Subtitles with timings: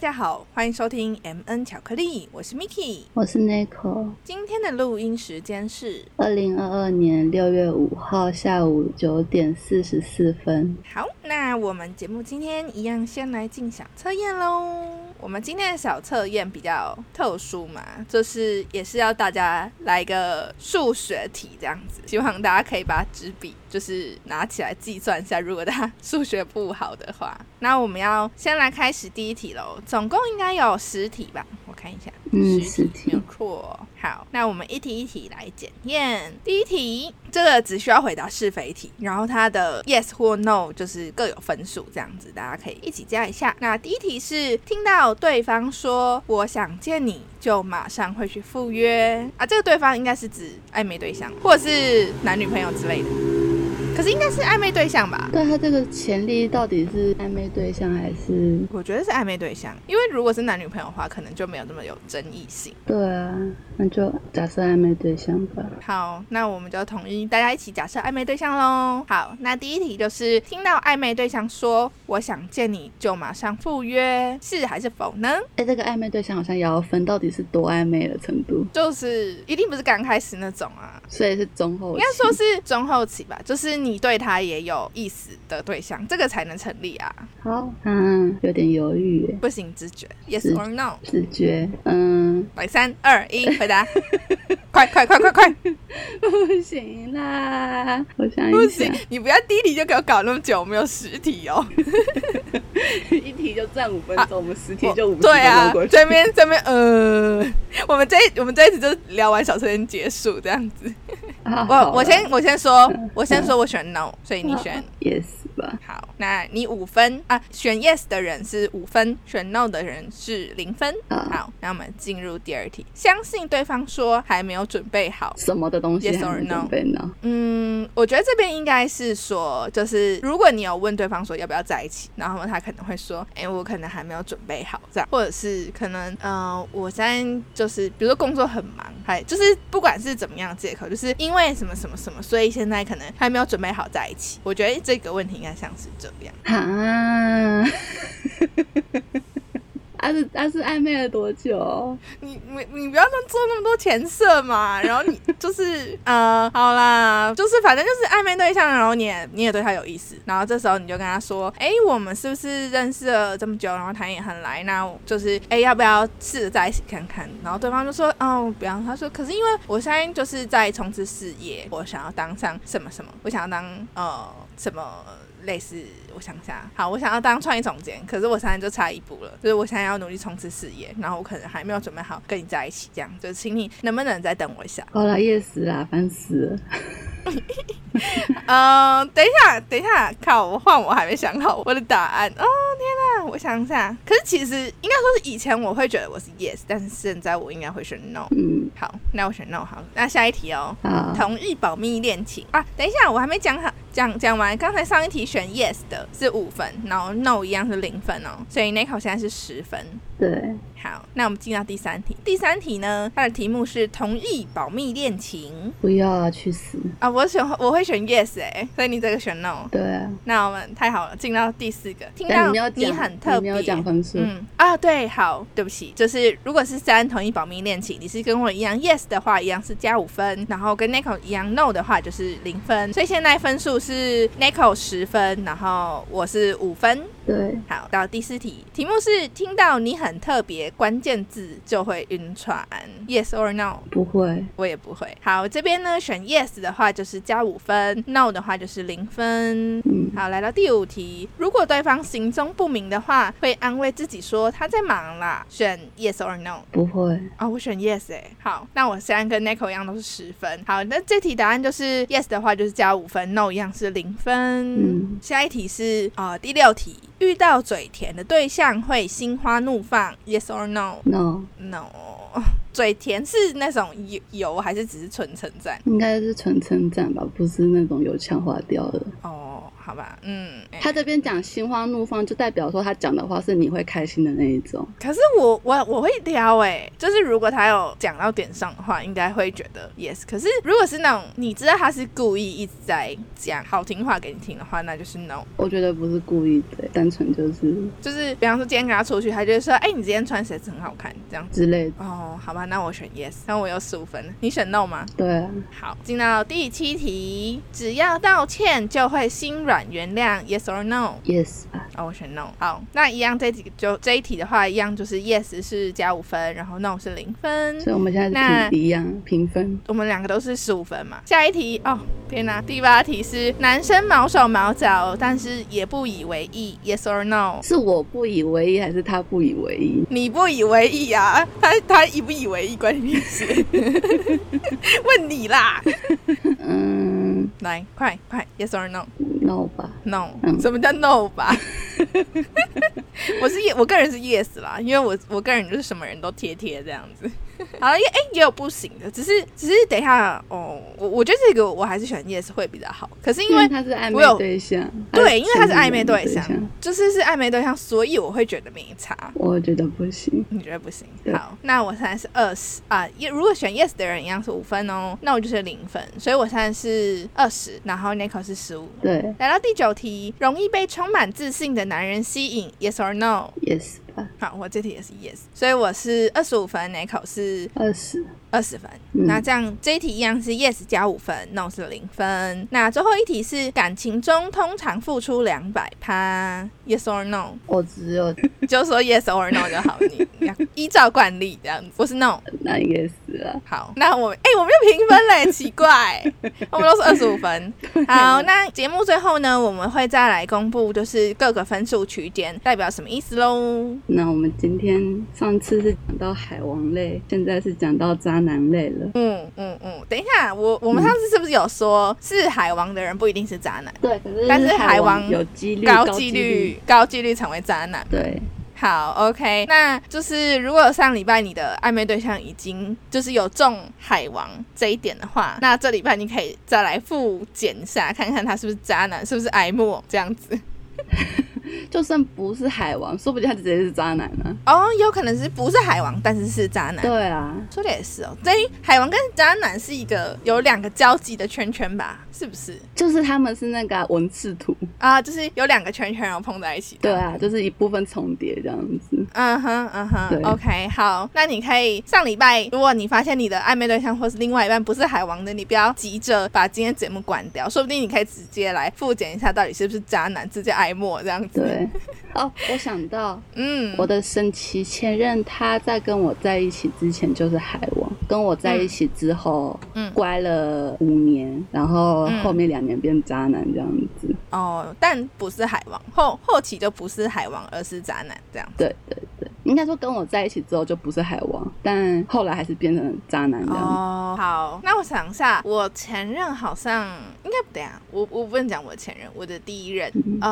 [0.00, 4.08] 家好，欢迎收听 M N 巧克力，我是 Miki，我是 Nico。
[4.24, 10.74] 今天的录音时间是二零二二年六月五号下午九点四十四分。
[10.94, 14.88] 好，那我们节目今天一样先来进小测验喽。
[15.20, 29.78] 我们今天的小测验比较特殊嘛，就是也是要大家来一个数学题这样子，希望大家可以把纸笔就是拿起来计算一下，如果大家数学不好的话，那我们要先来开始第一题喽。
[29.86, 31.46] 总共应该有十题吧？
[31.66, 33.78] 我看一下，嗯，十题没有错。
[34.00, 36.34] 好，那我们一题一题来检验。
[36.42, 43.54] 第一题，这个只需要回答是非题，然后它的 yes 或 no 就是各有分数，这样子大家可以一起加一下。
[43.60, 49.46] 那第一题是听到对方说“我想见你”，就马上会去赴约啊？
[49.46, 53.08] 这个对方应该是指暧昧对象，或者是男女朋友之类的。
[54.00, 55.28] 可是应该是暧昧对象吧？
[55.30, 58.58] 对他这个潜力到底是暧昧对象还是？
[58.72, 62.74] 我觉得是暧昧对象，因为如果是男女朋友的话，可能就没有那么有争议性。
[62.86, 63.36] 对啊，
[63.76, 65.66] 那就假设暧昧对象吧。
[65.82, 69.04] 好，那我们就统一大家一起假设暧昧对象喽。
[69.06, 75.28] 好，那第一题就是听到暧昧对象说“我想见你”，就马上赴约，是还是否呢？
[75.56, 83.89] 哎，这个暧昧对象好像也要分到底是多暧昧的程度，就是一定不是刚开始那种啊，所以是中后期，应该说是中后期吧，就是你。
[83.90, 87.12] 你对他也有意思的对象，这个才能成立啊。
[87.42, 90.92] 好，嗯，有点犹豫，不行，直觉，yes or no？
[91.02, 93.84] 直觉，嗯，来，三二一，回答，
[94.70, 95.50] 快快快快快，
[96.20, 101.66] 不行啦，我想不行，你不要第一题就给我搞那么久，我们有十题哦，
[103.10, 107.44] 一题就占五分钟，我们十题就五分钟对啊，这边这边，呃，
[107.88, 110.92] 我们这我们这一次就聊完小车先结束，这样子。
[111.42, 115.22] 我我先我先说，我先说我选 no，所以你选 yes
[115.60, 115.78] 吧。
[115.84, 120.94] 好，那你五分啊，选 yes 的人是五分，选 no 的人是零分。
[121.08, 126.68] 好，那我们进入第二题，相信对方说还没有准备好什么的东西，yes or no？
[127.22, 141.40] 嗯，我觉得这边应该是说，就是如果你有问对方说要不要在一起，然后他可能会说，哎，我可能还没有准备好这样，或者是可能，嗯，我现在就是比如说工作很忙，还就是不管是怎么样借口，就是因为。
[141.40, 142.20] 为什么什么什么？
[142.20, 144.38] 所以现在可能还没有准备好在一起。
[144.42, 146.34] 我觉得这个问题应该像是这样。
[146.44, 147.64] 啊。
[150.02, 151.94] 他是他是暧昧了多久？
[152.20, 154.80] 你你你不要做做那么多前设嘛。
[154.80, 160.16] 然后你就是呃，好啦，就是反正就是暧昧对象，然后你也你也对他有意思。
[160.24, 163.70] 然后这时候你就跟他说：“哎，我们是不是认识了这么久？
[163.70, 175.04] 然后他也很来，那就是哎，要不要试着在一起看看？”然后对方就说：“哦，不要。”他说：“可是因为我现在就是在从事事业，我想要当上什么什么，我想要当呃什么。”
[175.44, 175.76] 类似，
[176.14, 184.86] 我想下，好，我想要当创意总监，可是我现在就差一步了，就是我现在要努力冲刺事业，然后我可能还没有准备好跟你在一起，这样，就请你能不能再等我一下？
[184.92, 186.58] 好了，夜死啦，烦死了。
[188.46, 192.30] 嗯， 等一下，等一下，靠，我换我还没想好我的答案。
[192.30, 192.44] 哦，
[192.78, 198.26] 天哪，我想想，可是其实应该说是以前我会觉得我是 yes，但是现在我应该会选 no。
[198.30, 199.64] 嗯，好，那我选 no。
[199.64, 200.74] 好，那下一题哦。
[201.14, 202.64] 同意保密恋情啊？
[202.76, 204.56] 等一下，我还没讲好，讲讲完。
[204.56, 209.84] 刚才上一题选 yes 的是五分，然后 no 一样是零分哦，所以 Nico 现在是十分。
[210.18, 210.54] 对。
[210.82, 212.16] 好，那我们进到第三题。
[212.24, 215.70] 第三题呢，它的题目是同意保密恋情。
[215.78, 217.10] 不要啊，去死啊！
[217.10, 219.68] 我选我会选 yes 哎，所以你这个选 no。
[219.70, 220.10] 对啊。
[220.24, 222.06] 那我们太好了，进到第四个。
[222.16, 223.50] 听到你很特别。
[223.52, 224.16] 你要讲分数。
[224.16, 232.90] 嗯啊，对，好，对不起，就是如果是三同意保密恋情，你是跟我一样 yes 的话，一样是加五分，然后跟 Nico 一样 no 的话就是零分。
[232.94, 237.02] 所以现在分数是 Nico 十分，然后我是五分。
[237.30, 237.58] 对。
[237.68, 240.70] 好，到第四题，题目是听到你很特别。
[240.72, 242.66] 关键字就会晕船
[243.06, 243.78] ，yes or no？
[243.90, 245.06] 不会，我也不会。
[245.22, 249.78] 好，这边呢选 yes 的话就是加五分，no 的话就是零分。
[249.80, 255.44] 嗯，好，来到第五题，如果对方行踪不明的话，会安慰自己说他在忙啦。
[255.48, 256.62] 选 yes or no？
[256.70, 258.24] 不会啊，我选 yes 哎。
[258.42, 260.60] 好，那我现在跟 Nico 一样都是十分。
[260.66, 264.34] 好，那这题答案就是 yes 的话就是加五分，no 一样是零分。
[264.34, 266.96] 嗯，下一题是啊第六题。
[267.20, 271.86] 遇到嘴甜的对象会心花怒放，Yes or No？No，No。
[272.72, 275.80] 嘴甜是那种油油还是只是纯称赞？
[275.84, 279.02] 应该是纯称赞吧，不是那种油腔滑调的。
[279.22, 279.49] 哦。
[279.82, 284.86] 好吧，嗯，哎他这边讲心花怒放，就代表说他讲的话是你会开心的那一种。
[285.00, 290.22] 可是我我我会挑哎、就是如果他有讲到点上的话，应该会觉得 yes。
[290.28, 295.42] 可是如果是那种你知道他是故意一直在讲好听话给你听的话，那就是 no。
[295.56, 301.46] 我觉得不是故意的，单纯就是就是比方说今天跟他出去，他就会说，哎、你今天穿鞋子很好看，这样。
[301.50, 301.92] 之类的。
[301.98, 305.06] 哦，好吧，那我选 yes，那我有十五分，你选 no 吗？
[305.16, 312.48] 对啊，好，进到第七题，只要道歉就会心软原谅，yes or no？，yes 啊，哦，我选 no。
[312.58, 317.80] 好，那一样这几个就这一题的话，一样就是 yes 是加五分，然后 no 是零分。
[317.80, 319.78] 所以我们现在那一样平分。
[319.86, 321.20] 我们两个都是十五分嘛。
[321.24, 327.60] 下一题哦，天哪，第八题是男生毛手毛脚，但是也不以为意，yes or no？
[327.62, 330.04] 是我不以为意，还是他不以为意？
[330.08, 331.46] 你不以为意啊？
[331.60, 333.64] 他他以不以为意关你屁事？
[335.04, 335.82] 问你啦，
[336.58, 339.04] 嗯来，快快，yes or no？
[339.50, 339.90] ，no 吧。
[340.04, 341.54] No，、嗯什么叫 No 吧？
[343.42, 347.30] 我是我个人是 yes 啦，因为我我个人就是什么人都贴贴这样子。
[347.80, 353.08] 好了，也哎、也有不行的，只是只是等一下哦，我我觉得这个我还是选 yes 会比较好。
[353.22, 356.44] 可是因为他是暧昧对象，对，因为他是暧昧昧对象，
[356.80, 359.16] 就是是暧昧对象，所以我会觉得没差。
[359.34, 360.44] 我觉得不行。
[360.48, 361.06] 你觉得不行？
[361.32, 363.06] 好，那我现在是二十啊。
[363.18, 368.88] 也如果选 yes 的人一样是五分哦，那我就是零分，所以我现在是二十，然后 Nico 是十五。
[369.02, 373.50] 对来到第九题，容易被充满自信的男人吸引，yes or no？
[374.38, 378.24] 好，我这题也是 yes，所以我是二十五分，Nico 是二十。
[378.52, 378.90] 二十分。
[379.12, 382.66] 嗯那这样这一题一样是 yes 加五分，no 是零分。
[382.72, 387.52] 那最后一题是感情中通常付出两百趴，yes or no？
[387.66, 388.34] 我只有
[388.68, 390.26] 就说 yes or no 就好，你
[390.74, 391.90] 依照惯例这样子。
[391.96, 392.40] 我是 no。
[392.62, 393.10] 那 yes
[393.46, 396.20] 啊，好，那我哎、我们又平分嘞，奇怪，
[396.72, 397.72] 我们都是二十五分。
[398.08, 403.96] 好，那节目最后呢，我们会再来公布，就是各个分数区间代表什么意思喽。
[404.06, 405.00] 那我们今天
[405.34, 409.10] 上次是讲到海王类，现在是讲到渣男类了。
[409.14, 418.04] 嗯嗯嗯，等一下，我我们上次是不是有说，是海王的人不一定是渣男，对，可是但是海海王有几率高几几率高几率成为渣男。
[418.10, 418.40] 对，
[418.74, 430.58] 好，OK，那就是如果上礼拜你的暧昧对象已经就是有中海王这一点的话，那这礼拜你可以再来复检一下，看看他是不是渣男，是不是癌末这样子。
[431.90, 436.98] 就算不是海王，说不定他直接是渣男呢、哦，有可能是不是海王，但是是渣男。
[437.02, 442.20] 对啊，说的也是哦，所以海王跟渣男是一个有两个交集的圈圈吧？
[442.32, 442.80] 是不是？
[442.94, 446.98] 就是他们是那个啊文字图，啊，就是有两个圈圈然后碰在一起。
[447.00, 449.26] 对啊，就是一部分重叠这样子。
[449.32, 460.70] 嗯哼，嗯哼，OK，好，那你可以上礼拜，如果你发现你的暧昧对象或是另外一半不是海王的，你不要急着把今天节目关掉，说不定你可以直接来复检一下到底是不是渣男，直接
[461.22, 461.60] 这样子。
[461.60, 461.88] 对，
[462.34, 473.88] 哦，我想到嗯，我的神奇前任，他在跟我在一起之前就是海王，跟我在一起之后，嗯乖了五年，然后嗯后面两年变渣男这样
[474.20, 474.34] 子。
[474.50, 478.74] 哦，但不是海王，后后期就不是海王，而是渣男这样子。
[478.78, 483.94] 对对对，应该说跟我在一起之后就不是海王，但后来还是变成渣男这样子。
[483.94, 487.06] 哦，好，那我想一下，我前任好像
[487.44, 490.10] 应该不对啊，我我不能讲我前任，我的第一任，
[490.40, 490.42] 嗯，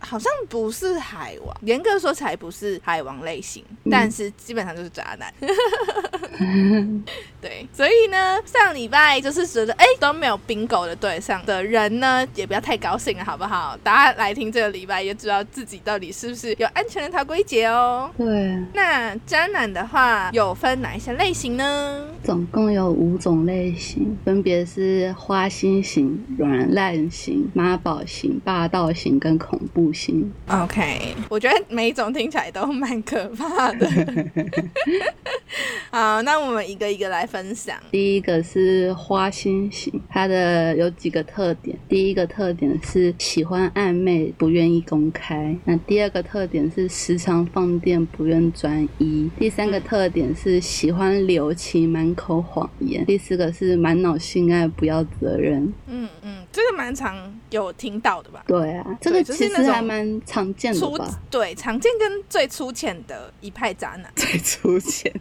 [0.00, 5.32] 好像不是海王，严格说起来不是海王类型，但是基本上就是渣男。
[7.40, 13.76] 对，所以呢，上礼拜就是觉得哎都没有 bingo 的对象的人呢，也不要太高兴了，好不好？
[13.82, 18.10] 大家来听这个礼拜，也知道自己到底是不是有安全的逃归节哦。
[18.18, 22.06] 对，那渣男的话有分哪一些类型呢？
[22.22, 30.30] 总共有五种类型，分别是花心型、软烂型、妈宝型、霸道型跟恐怖型。
[30.48, 33.88] OK，我觉得每一种听起来都蛮可怕的。
[35.90, 37.76] 好，那我们一个一个来分享。
[37.90, 41.76] 第一个是花心型，它的有几个特点。
[41.88, 45.56] 第一个特点是喜欢暧昧，不愿意公开。
[45.64, 49.30] 那第二个特点是时常放电，不愿专一。
[49.38, 53.04] 第三个特点是喜欢留情，满口谎言。
[53.06, 55.72] 第四个是满脑性爱，不要责任。
[55.86, 58.42] 嗯嗯，这个蛮常有听到的吧？
[58.46, 61.20] 对啊，这个其实还蛮常见的吧。
[61.30, 65.12] 对常见跟最粗浅的一派渣男，最粗浅，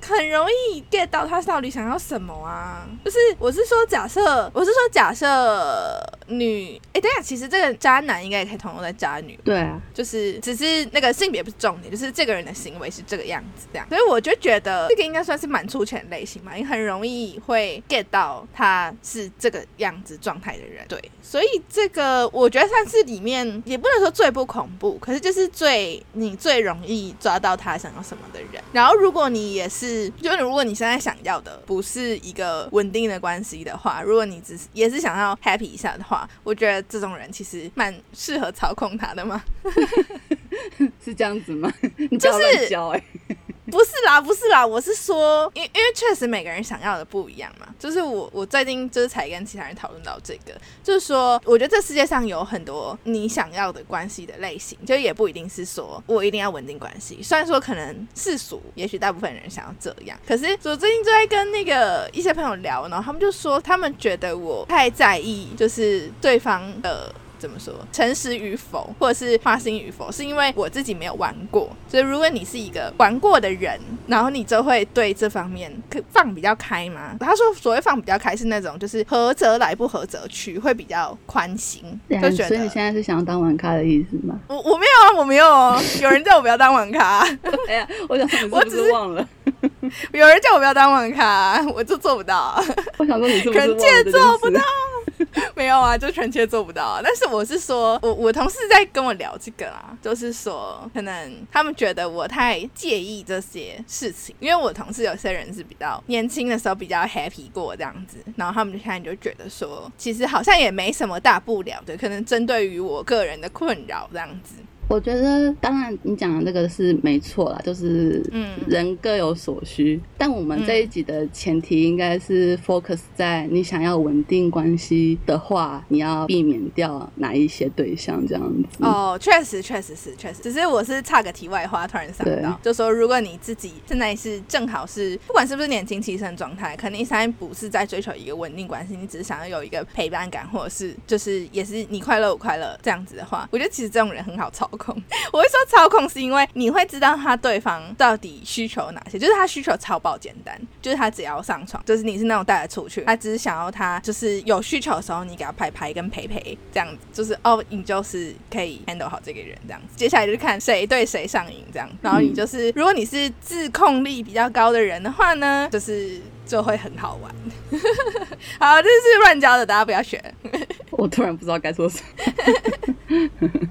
[0.00, 2.86] 可很容易 get 到他到底想要什么啊。
[3.04, 9.38] 就是我是说，假设我是说假设女，哎，等下，其实这个渣男应该也可以通用在渣女。
[9.44, 13.88] 对啊，就是只是那个性别不是重点，就是这个人的行为是这个样子，这样。
[13.88, 20.86] 所以我就觉得这个应该算是蛮出钱类型嘛，你很容易会 get 到他是这个样子状态的人。
[20.88, 28.62] 对，所以这个我觉得算是里面也不能说最不恐怖，可是就是最你最容易抓到他想要什么的人。
[28.72, 39.42] 然后如果你也是，就是如果你现在想要的不是一个稳定的关系的话，如果你只是也是想要 happy 一下的话，我觉得这种人其实蛮适合操控他的嘛。
[41.02, 41.72] 是这样子吗？
[41.96, 43.02] 你不要乱教哎。
[43.70, 47.66] 不是啦，不是啦，我是说，因因为确实每个人想要的不一样嘛。
[47.78, 50.52] 就是我我最近就是才跟其他人讨论到这个，
[50.84, 57.20] 就是说，我觉得这世界上有很多你想要的关系的类型，就也不一定是说我一定要稳定关系。
[57.22, 67.12] 虽然说可能世俗，也许大部分人想要这样，可是我最近就在跟那个一些朋友聊，然后他们就说，他们觉得我太在意，就是对方的。
[67.38, 67.74] 怎么说？
[67.92, 71.70] 诚实与否，或者是花心与否，是因为我自己没有玩过。
[71.88, 75.72] 所以如果你是一个玩过的人，然后你就会对这方面
[76.10, 77.16] 放比较开吗？
[77.20, 81.82] 他说所谓放比较开是那种就是合则来，不合则去，会比较宽心。
[82.10, 84.38] 就觉得所以你现在是想要当玩咖的意思吗？
[84.48, 85.80] 我我没有啊，我没有哦。
[86.02, 87.20] 有人叫我不要当玩咖。
[87.68, 89.26] 哎呀，我想我只是忘了。
[90.12, 92.62] 有人叫我不要当网咖，我就做不到。
[92.98, 94.60] 我想说你是臣妾做不到，
[95.54, 97.00] 没有啊，就臣妾做不到。
[97.02, 114.54] 但是我是说，我我同事在跟我聊这个啊，就是说可能他们觉得我太介意这些事情，因为我同事有些人是比较年轻的时候比较 happy 过这样子，然后他们就现在就觉得说，其实好像也没什么大不了的，可能针对于我个人的困扰这样子。
[114.88, 120.00] 我觉得，当然你讲的这个是没错啦，就是嗯人各有所需。
[120.16, 128.84] 但我们这一集的前提应该是 focus 在你想要稳定关系的话，你要避免掉哪一些对象这样子。
[128.84, 130.40] 哦，确实，确实是，确实。
[130.40, 144.70] 只是我是差个题外话，突然想到，就说如果你自己现在是正好是，不管是不是年轻气盛状态，肯定现在不是在追求一个稳定关系，你只是想要有一个陪伴感，或者是就是也是你快乐我快乐这样子的话，我觉得其实这种人很好操。
[144.76, 144.94] 控，
[145.32, 167.34] 我会说操控是因为你会知道他对方到底需求哪些，就是他需求超爆简单，就是他只要上床，就是你是那种带他出去，他只是想要他就是有需求的时候你给他拍拍跟陪陪这样子，就是哦你就是可以 handle 好这个人这样子，接下来就是看谁对谁上瘾这样，然后你就是如果你是自控力比较高的人的话呢，就是就会很好玩。
[168.60, 170.22] 好，这是乱教的，大家不要学。
[170.96, 172.08] 我突然不知道该说什么。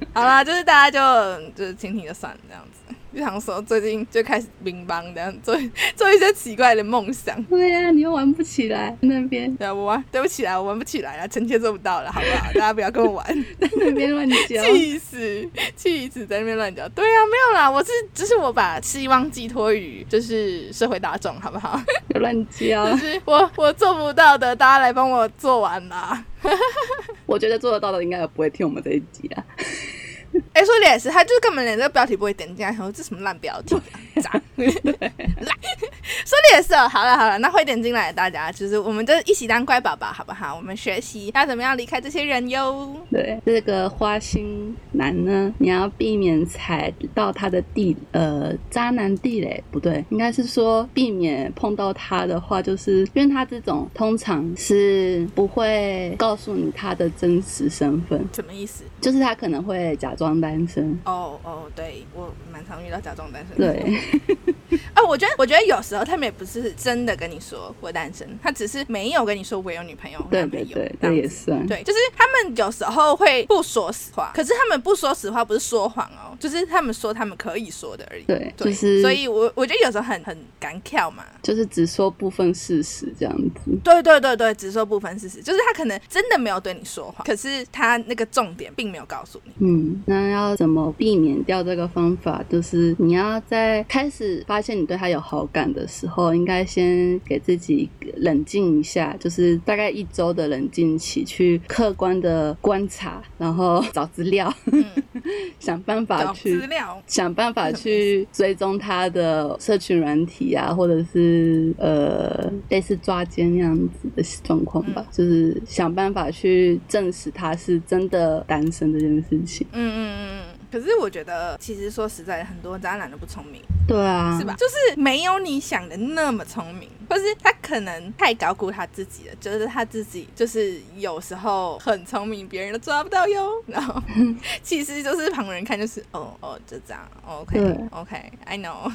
[0.14, 2.75] 好啦，就是大家就就是听听就算了这样子。
[3.16, 5.56] 就想说最近就开始乒乓这样做
[5.96, 7.42] 做一些奇怪的梦想。
[7.44, 9.56] 对呀，你又玩不起来那边。
[9.56, 12.52] 对，我玩，对不起来，我玩不起来了，臣妾做不到了，好不好？
[12.54, 13.26] 大家不要跟我玩，
[13.60, 16.88] 在那边乱叫，气死，气死，在那边乱叫。
[16.90, 21.80] 对呀，没有啦，我是只是我把希望寄托于就是社会大众，好不好？
[22.16, 26.26] 乱叫，就是我我做不到的，大家来帮我做完啦。
[27.26, 29.44] 我觉得做得到的应该也不会听我们这一集啊。
[30.54, 33.76] 哎，说的也是，他就是根本连这个标题不会点进来，说这什么烂标题，
[34.22, 35.12] 渣，烂。
[36.24, 40.56] 说的也是哦，好了好了，那会点进来的大家，就是我们就一起当乖宝宝，好不好？
[40.56, 42.96] 我们学习要怎么样离开这些人哟。
[43.12, 58.84] 对，这个花心男呢，你要避免踩到他的地，呃，渣男地雷，不对，应该是说避免碰到他的话，就是因为他这种通常是不会告诉你他的真实身份，什么意思？
[59.02, 60.98] 就是他可能会假装单身。
[61.06, 63.58] 哦哦，对我蛮常遇到假装单身。
[63.58, 64.00] 对。
[64.94, 71.66] 啊， 我觉得，我觉得有时候他们也不是真的跟你说我单身，他只是没有跟你说我有女朋友，对对对，那也算。
[71.68, 78.24] 对，就是他们有时候会不说实话，可是他们不说实话不是说谎哦，就是他们说他们可以说的而已。
[78.24, 83.72] 对，就是，所以我我觉得有时候很很敢跳嘛，就是只说部分事实这样子。
[83.84, 89.52] 对对对对，只说部分事实，就是他可能真的没有对你说谎，可是他那个重点并没有告诉你。
[89.60, 92.44] 嗯，那要怎么避免掉这个方法？
[92.50, 104.54] 就是你要在开始发现你对他有好感的时候，应该先给自己冷静一下，就是大概一周的冷静期，去客观的观察，然后找资料，
[105.60, 106.60] 想办法去
[107.08, 119.66] 想办法去追踪他的社群软体啊，或者是呃类似抓奸那样子的状况吧，就是想办法去证实他是真的单身这件事情。
[119.72, 120.46] 嗯嗯嗯。
[120.72, 124.54] 可是我觉得，其实说实在的，很多渣男都不聪明，对啊，是吧？
[124.58, 133.52] 就是没有你想的那么聪明，或是他可能太高估他自己了，觉得他自己就是有时候很聪明，别人都抓不到哟。
[133.68, 134.02] 然后
[134.64, 137.60] 其实就是旁人看就是哦哦就这样，OK
[137.92, 138.92] OK I know，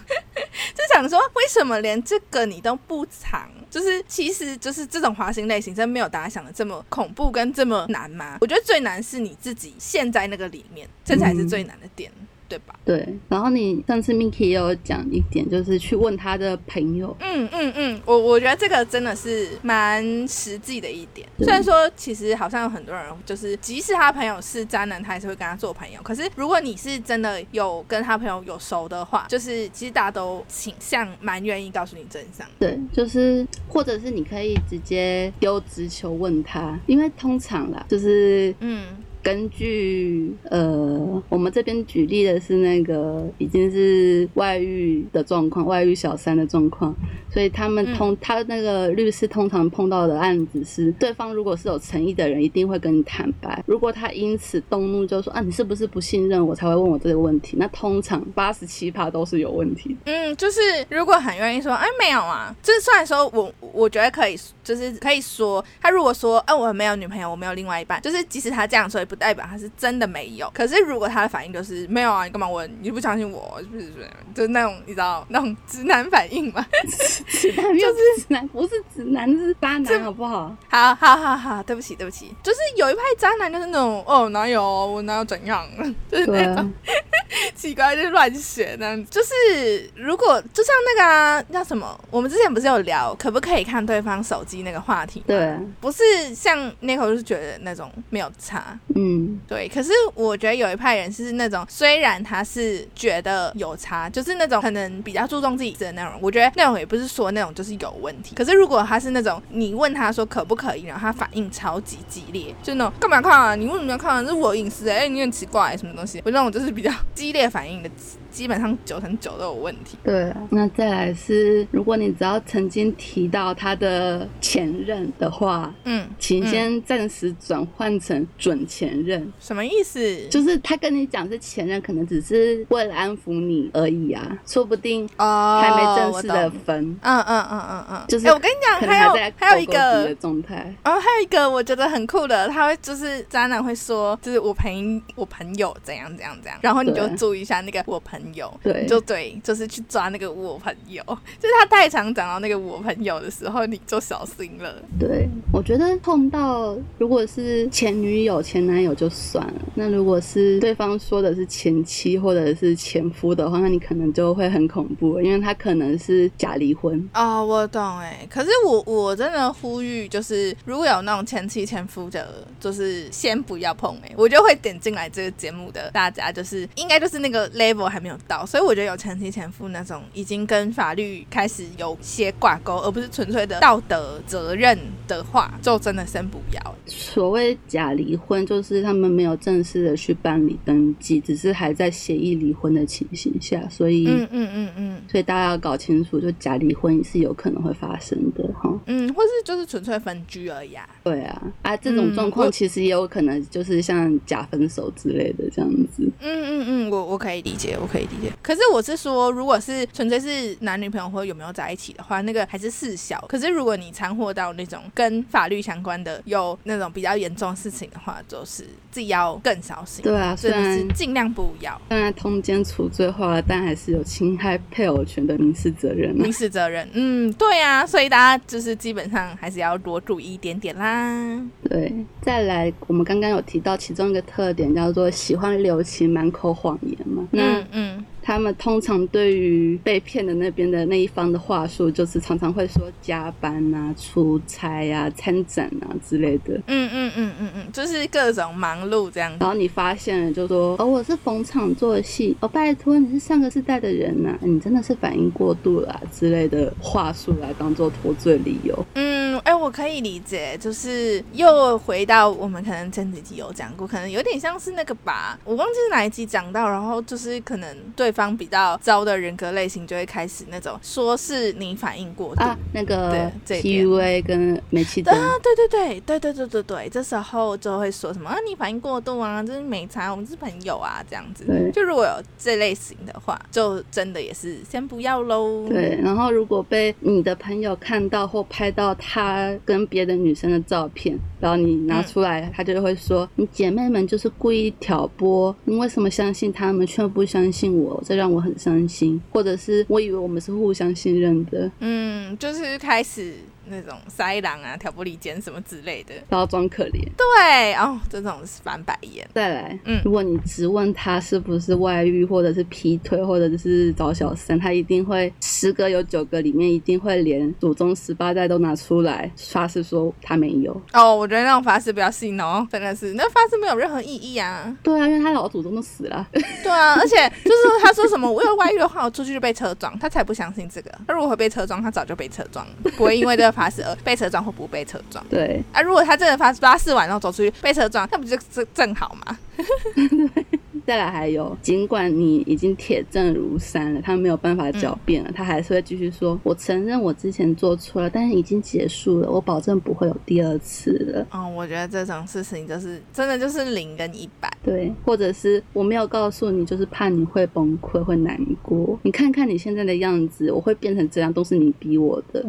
[0.75, 3.51] 就想说为什么连这个你都不藏？
[3.71, 8.39] 就是其实就是这种滑行类型，真没有大家想的这么恐怖跟这么难吗？
[8.41, 12.11] 我觉得最难是你自己陷在那个里面，这才是最难的点，
[12.51, 12.75] 对吧？
[12.85, 13.09] 对。
[13.29, 21.27] 然后你上次 Miki 也有讲一点，就是去问他的朋友，嗯嗯嗯，我我觉得这个真的是蛮实际的一点。
[21.39, 26.01] 对虽然说其实好像有很多人就是，即使他朋友是渣男，他还是会跟他做朋友。
[26.03, 32.45] 可是如果你是真的有跟他朋友有熟的话，就是其实大家都倾向蛮愿意告诉你真相。
[32.59, 38.85] 对，就是或者是你可以直接丢直球问他，因为通常啦，就是嗯
[39.23, 46.95] 根据呃，我们这边举例的是那个已经是外遇的状况，外遇小三的状况，
[47.31, 53.63] 所以他们通、他那个律师通常碰到的案子是，对方如果是有诚意的人，一定会跟你坦白。
[53.67, 57.57] 如果他因此动怒，就说啊，你是不是不信任我才会问我这个问题？
[57.59, 60.13] 那通常八十七趴都是有问题的。
[60.13, 70.49] 嗯，就是如果很愿意说，哎，没有啊，就是虽然说我我觉得可以，就是可以说，他如果说，哎、我没有女朋友，我没有另外一半，就是即使他这样说，也不代表他是真的没有。
[70.55, 72.71] 可是如果他的反应就是没有啊，你干嘛问？
[72.81, 73.59] 你不相信我？
[73.61, 73.93] 是不是？
[74.33, 76.65] 就是那种你知道那种直男反应嘛？
[77.27, 80.57] 直男就是直男，不是直男，是渣男，好不好？
[80.69, 85.67] 好好好好，对不起对不起，就是有一派渣男就是那种，哦哪有我哪有怎样，
[86.09, 86.57] 就是那种。
[86.57, 86.71] 啊，
[87.55, 89.11] 奇怪，就是乱写那样子。
[89.11, 91.99] 就是如果就像那个啊，叫什么？
[92.11, 95.25] 我们之前不是有聊可不可以看对方手机那个话题吗？
[95.29, 96.03] 对啊，不是
[96.35, 99.67] 像 Nico 就是觉得那种没有差，嗯，对。
[99.69, 106.19] 可是我觉得有一派人是那种，虽然他是觉得有差，就是那种可能比较注重自己的那种。
[106.21, 108.35] 我觉得那种也不是说那种就是有问题。
[108.35, 113.55] 可是如果他是那种你问他说可不可以，然后他反应超级激烈，就那种干嘛看啊？
[113.55, 114.23] 你为什么要看啊？
[114.23, 116.21] 这是我隐私哎、你很奇怪、什么东西？
[116.25, 117.89] 我那种就是比较激烈反应的，
[118.31, 119.99] 基本上九成九都有问题。
[120.03, 120.37] 对啊。
[120.51, 129.31] 那再来是，如果你只要曾经提到他的前任的话，嗯，请先暂时转换成准前任。
[129.39, 130.27] 什么意思？
[130.29, 140.75] 就是他跟你讲是前任，可能只是为了安抚你而已啊，说不定哦，还没正式的分，嗯嗯嗯嗯嗯，就是哎我跟你讲，还有在还有一个，状态。
[140.85, 151.03] 哦，还有一个我觉得很酷的，他会就是渣男会说，就是我朋我朋友怎样怎样怎样，然后你就注意一下那个我朋友，对就对，就是去抓那个我朋友，
[151.41, 154.75] 就是他太常讲到那个我朋友的时候，你就小心了。
[154.99, 167.09] 对，我觉得碰到如果是前女友、前男友就算了，那如果是对方说的是前妻或者是前夫的话，那你可能就会很恐怖，因为他可能是假离婚。
[167.15, 186.75] 哦，我懂哎，可是我我真的呼吁，就是如果有那种前妻前夫的，就是先不要碰哎，我就会点进来这个节目的大家，就是应该就是那个 level 还没有到，所以我觉得有前妻前夫那种已经跟法律开始有些挂钩，而不是纯粹的道德责任的话，就真的先不要。
[186.87, 198.73] 所谓假离婚，就是他们没有正式的去办理登记，只是还在协议离婚的情形下，所以，嗯嗯嗯嗯所以大家要搞清楚，就假离婚是有可能会发生的哈。
[198.87, 200.89] 嗯，或是就是纯粹分居而已啊。
[201.03, 206.11] 对啊，啊，这种状况其实也有可能就是像假分手之类的这样子。
[206.21, 208.00] 嗯嗯嗯，我我可以理解，我可以
[208.43, 213.23] 可是我是说，如果是纯粹是男女朋友或有没有在一起的话，那个还是事小。
[213.29, 220.03] 可是如果你掺和到那种跟法律相关的，有那种比较严重的事情的话，就是自己要更小心。
[220.03, 226.33] 对啊，虽真的然是尽量不要虽然通奸除罪化了，但还是有侵害配偶权的民事责任啊民。
[226.33, 226.89] 事责任。
[226.93, 231.41] 嗯，对啊，所以大家就是基本上还是要多注意一点点啦。
[231.69, 237.27] 对，再来，我们刚刚有提到其中一个特点叫做喜欢留情、满口谎言嘛。
[237.31, 237.90] 那嗯嗯
[238.23, 246.55] 他们通常对于被骗的那边的那一方的话术，就是常常会说加班啊、出差啊、参展啊之类的。
[246.67, 249.49] 嗯嗯嗯嗯嗯，就是各种忙碌这样然。
[249.49, 258.79] 后你发现了，就说哦，我是逢场作戏，哦，拜托你是上个世代的人呐、你真的是反应过度了、啊、之类的话术来当做脱罪理由。
[258.95, 281.71] 嗯，哎、我我可以理解，就是又回到我们可能前几集有讲过，可能有点像是那个吧，我忘记是哪一集讲到，然后就是可能对方比较糟的人格类型就会开始那种说是你反应过度啊，那个对这 PUA 跟煤气灯，啊，对对对对对对对对，这时候就会说什么啊，你反应过度啊，这是没差，我们是朋友啊，这样子对。
[281.73, 285.69] 就如果有这类型的话，就真的也是先不要喽。
[285.69, 298.00] 对，然后如果被你的朋友看到或拍到他跟别的女生的照片，然后你拿出来，他就会说：“你姐妹们就是故意挑拨，你为什么相信他们却不相信我？
[298.05, 303.35] 这让我很伤心。”或者是我以为我们是互相信任的，嗯，就是开始
[303.67, 306.15] 那种塞狼啊、挑拨离间什么之类的。
[306.29, 307.05] 然后装可怜。
[307.17, 309.29] 对哦，这种是翻白眼。
[309.35, 320.81] 再来，嗯如果你质问他是不是外遇，或者是劈腿，或者是找小三，他一定会十个有九个里面一定会连祖宗十八代都拿出来发誓说他没有。
[320.93, 324.77] 哦，我觉得那种发誓不要信哦，真的是那发誓没有任何意义啊。
[324.83, 326.27] 对啊，因为他老祖宗都死了。
[326.33, 330.91] 对啊，而且就是他说什么我有外遇的话，我出去就被车撞，他才不相信这个。
[331.07, 335.25] 他如果会被车撞，他早就被车撞了，不会因为这个发誓而被车撞或不被车撞。
[335.29, 339.39] 对，啊，如果他真的发发誓完然后走出去被车撞，那不就正正好吗？
[340.91, 354.51] 再来还有，尽管你已经铁证如山了，他没有办法狡辩了，他还是会继续说：“我承认我之前做错了，但是已经结束了，我保证不会有第二次了。”嗯，我觉得这种事情就是真的就是零跟一百。
[354.65, 358.99] 对，或者是我没有告诉你，就是怕你会崩溃、会难过。
[359.05, 362.45] 你看看你现在的样子，我会变成这样，都是你逼我的。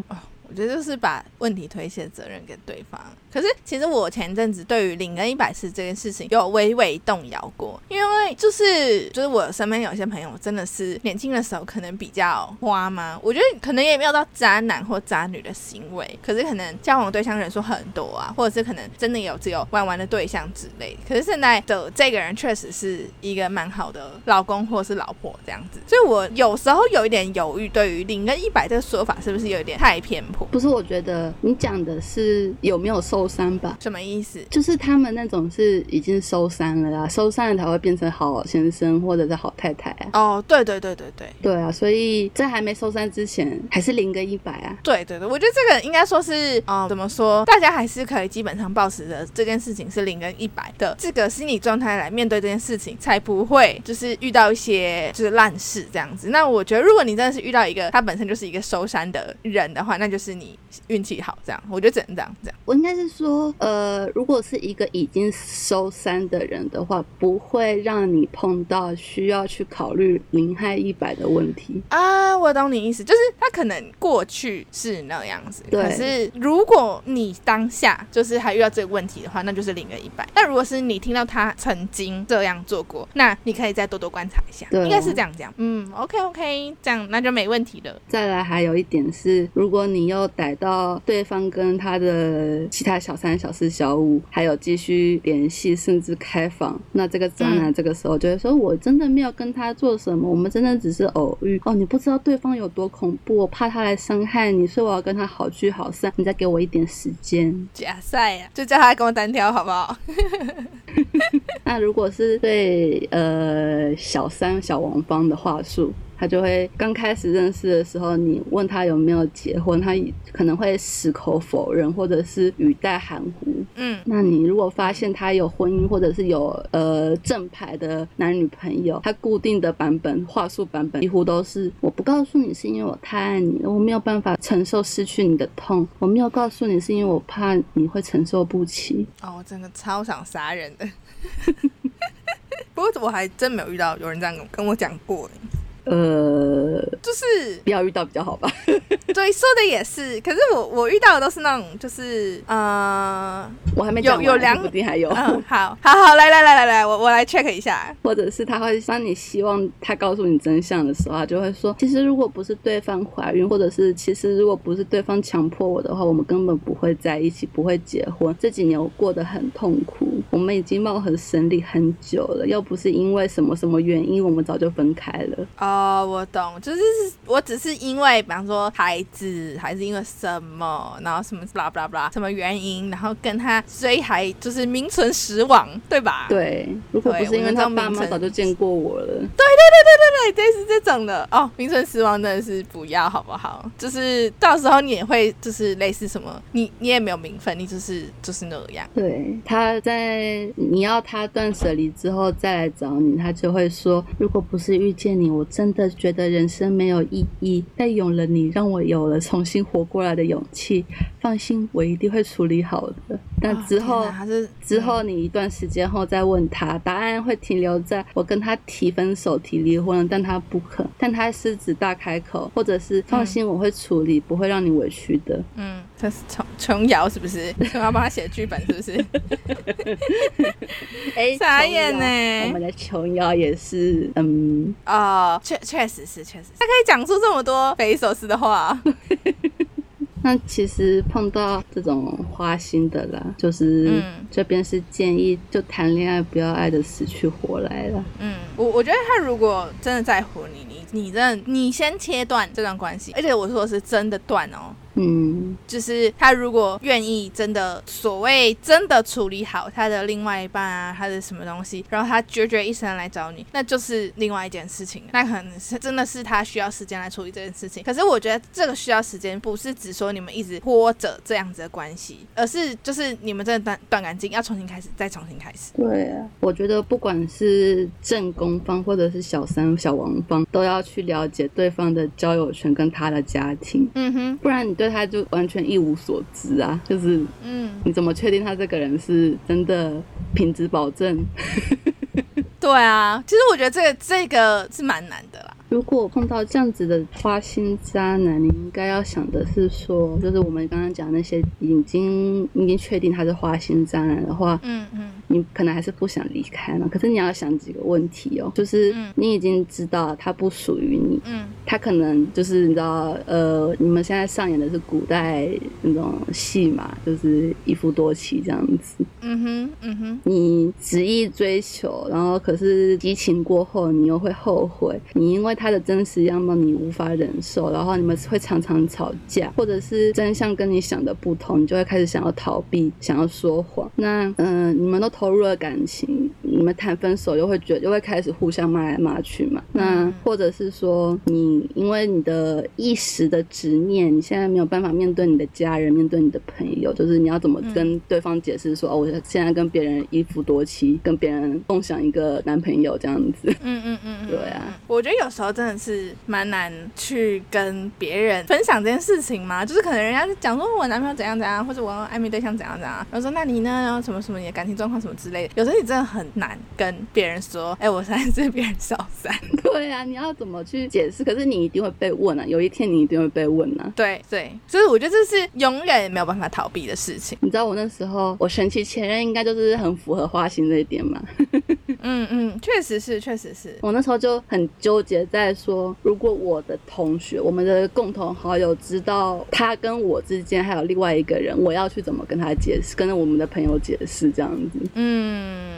[0.52, 3.02] 我觉得就是把问题推卸责任给对方。
[3.32, 20.98] 可是其实我前阵子对于零跟一百次这件事情有微微动摇过，因为就是就是我身边有些朋友真的是年轻的时候可能比较花嘛，我觉得可能也没有到渣男或渣女的行为，可是可能交往对象人数很多啊，或者是可能真的有只有玩玩的对象之类。
[21.08, 30.41] 可是现在的这个人确实是一个蛮好的老公或是老婆这样子，所以我有时候有一点犹豫，对于零跟一百这个说法是不是有一点太偏颇？
[30.52, 33.78] 不是，我觉得你讲的是有没有受伤吧？
[33.80, 34.40] 什么意思？
[34.50, 40.10] 就是他们那种是已经受伤了啦，受伤了才会变成好先生或者是好太太啊。
[40.14, 41.28] 哦，对对对对对。
[41.42, 44.78] 对啊，所以在还没受伤之前，还是零跟一百啊。
[44.84, 47.44] 对对对，我觉得这个应该说是，嗯，怎么说？
[47.46, 56.30] 大家还是可以基本上保持着这件事情是零跟一百的这个心理状态来面对这件事情，才不会就是遇到一些就是烂事这样子。
[56.30, 61.63] 那我觉得，如果你真的是遇到一个他本身就是一个收山的人的话，那就是你运气好，这样。
[61.70, 62.58] 我觉得只能这样这样。
[62.65, 71.82] 我应该是说，呃，如果是一个已经收山的人的话，不会让你碰到需要去考虑零和一百的问题。
[71.89, 80.28] 啊，我懂你意思，就是他可能过去是那样子，对可是如果你当下就是还遇到这个问题的话，那就是零跟一百。
[80.34, 85.54] 但如果是你听到他曾经这样做过，那你可以再多多观察一下，对啊应该是这样讲。
[85.58, 88.02] 嗯，OK OK，这样那就没问题了。
[88.08, 101.62] 再来，还有一点是，如果你又逮到对方跟他的其他小三、小四、小五还有继续联系，甚至开房，那这个渣男这个时候就会说：“我真的没有跟他做什么，我们真的只是偶遇。
[101.66, 106.12] 哦，你不知道对方有多恐怖，我怕他来伤害你，所以我要跟他好聚好散。
[106.16, 109.96] 你再给我一点时间。”假赛呀，就叫他跟我单挑好不好？
[111.64, 119.92] 那如果是对呃小三小王方的话术，他就会刚开始认识的时候，你问他有没有结婚，他
[120.32, 123.52] 可能会矢口否认，或者是语带含糊。
[123.74, 139.08] 嗯，那你如果发现他有婚姻，或者是有呃正牌的男女朋友，他固定的版本话术版本几乎都是我不告诉你是因为我太爱你了，我没有办法承受失去你的痛，我没有告诉你是因为我怕你会承受不起。
[139.24, 140.88] 哦，我真的超想杀人的。
[142.76, 145.28] 不过我还真没有遇到有人这样跟跟我讲过，
[145.92, 148.50] 呃，就是不要遇到比较好吧。
[149.14, 150.22] 对，说的也是。
[150.22, 157.94] 可是我我遇到的都是那种，就是呃，我还没有有两说不定还有，嗯，好，好好，来来来来来，我我来 check 一下。
[158.02, 168.34] 或者是他会当你希望他告诉你真相的时候，他就会说，其实如果不是对方怀孕，或者是其实如果不是对方强迫我的话，我们根本不会在一起，不会结婚。
[168.40, 170.08] 这几年我过得很痛苦。
[170.30, 175.48] 我们已经貌合神离很久了，要不是因为什么什么原因，我们早就分开了。
[175.58, 176.82] 哦，我懂，就是
[177.26, 186.26] 我只是因为，比方说孩子，还是因为什么，然后什么 blah blah blah 什么原因，然后跟他追还就是名存实亡，对吧？
[186.30, 189.08] 对，如果不是因为他爸妈早就见过我了。
[189.08, 193.70] 对对对对对对，类似这种的哦，名存实亡真的是不要好不好？
[193.78, 198.88] 就是到时候你也会就是类似什么，你你也没有名分，你就是就是那样。
[198.96, 207.63] 对，他在你要他断舍离之后再来找你，他就会说，如果不是遇见你，我真的觉得人生没有意义。
[207.76, 210.86] 但有了你，让我有了重新活过来的勇气。
[211.19, 213.19] 放心，我一定会处理好的。
[213.39, 214.08] 但之后，
[214.63, 225.43] 之后你一段时间后再问他，答案会停留在我跟他提分手、提离婚，但他不肯，但他狮子大开口，或者是放心，我会处理，不会让你委屈的。
[225.56, 227.54] 嗯，这是琼琼瑶是不是？
[227.72, 229.06] 琼瑶帮他写剧本是不是？
[231.16, 232.48] 哎，傻眼呢！
[232.48, 238.80] 我们的琼瑶也是，嗯，哦，确确实是，确实，他可以讲出这么多匪夷所思的话。
[240.24, 248.04] 那其实碰到这种花心的啦，就是这边是建议就谈恋爱不要爱的死去活来了。
[248.20, 254.76] 嗯，我我觉得他如果真的在乎你，你你真的你先切断这段关系，而且我说的是真的断哦。
[254.96, 265.04] 嗯，就是他如果愿意真的所谓真的处理好他的另外一半啊，他的什么东西，然后他决绝一生来找你，那就是另外一件事情。
[265.14, 267.82] 那可能是真的是他需要时间来处理这件事情。
[267.84, 275.72] 可是我觉得这个需要时间，不是只说你们一直拖着这样子的关系，而是就是你们真的断断干净，要重新开始，再重新开始。
[275.78, 283.90] 对啊，我觉得不管是正宫方或者是小三、小王方，都要去了解对方的交友圈跟他的家庭。
[283.96, 284.76] 嗯哼，不然你。
[284.82, 290.02] 对他就完全一无所知啊，就是，嗯，你怎么确定他这个人是真的
[290.34, 291.24] 品质保证？
[292.60, 295.56] 对啊，其实我觉得这个这个是蛮难的啦。
[295.70, 306.88] 如果碰到这样子的花心渣男，你应该要想的是说，就是我们刚刚讲那些已经已经确定他是花心渣男的话，嗯嗯，你可能还是不想离开嘛。
[306.91, 315.48] 可是你要想几个问题哦，就是你已经知道他不属于你，嗯，他可能就是你知道，呃，你们现在上演的是古代
[315.82, 325.56] 那种戏嘛，就是一夫多妻这样子，嗯哼，嗯哼，你执意追求，然后可是激情过后，你又会后悔，你因为。
[325.62, 333.88] 他的真实样貌你无法忍受，然后你们会常常吵架，或者是真相跟你想的不同，你就会开始想要逃避，想要说谎。
[333.96, 339.62] 那嗯，你们都投入了感情，你们谈分手又会觉又会开始互相骂来骂去嘛？
[339.72, 353.56] 那或者是说你因为你的一时的执念，你现在没有办法面对你的家人，面对你的朋友，就是你要怎么跟对方解释说哦，我现在跟别人一夫多妻，跟别人共享一个男朋友这样子？
[353.62, 355.52] 嗯嗯嗯，对啊，我觉得有时候。
[355.52, 359.66] 真的是蛮难去跟别人分享这件事情嘛？
[359.66, 363.70] 就是可能人家讲说我男朋友怎样怎样，或者我暧昧对象怎样怎样，然后说那你呢？
[363.70, 365.54] 然后什么什么你的感情状况什么之类的。
[365.56, 369.34] 有时候你真的很难跟别人说， 哎，我现在是别人小三。
[369.63, 371.24] 对啊，你要怎么去解释？
[371.24, 373.91] 可是你一定会被问啊，有一天你一定会被问啊。
[373.95, 377.38] 对对，所以我觉得这是永远没有办法逃避的事情。
[377.41, 381.21] 你知道我那时候我神奇前任应该就是很符合花心这一点嘛？
[382.02, 385.42] 嗯嗯，确实是，确实是我那时候就很纠结在。
[385.42, 394.80] 在说，如果我的同学，我们的共同好友知道他跟我之间还有另外一个人，我要去怎么跟他解释，跟我们的朋友解释这样子？
[394.94, 395.71] 嗯。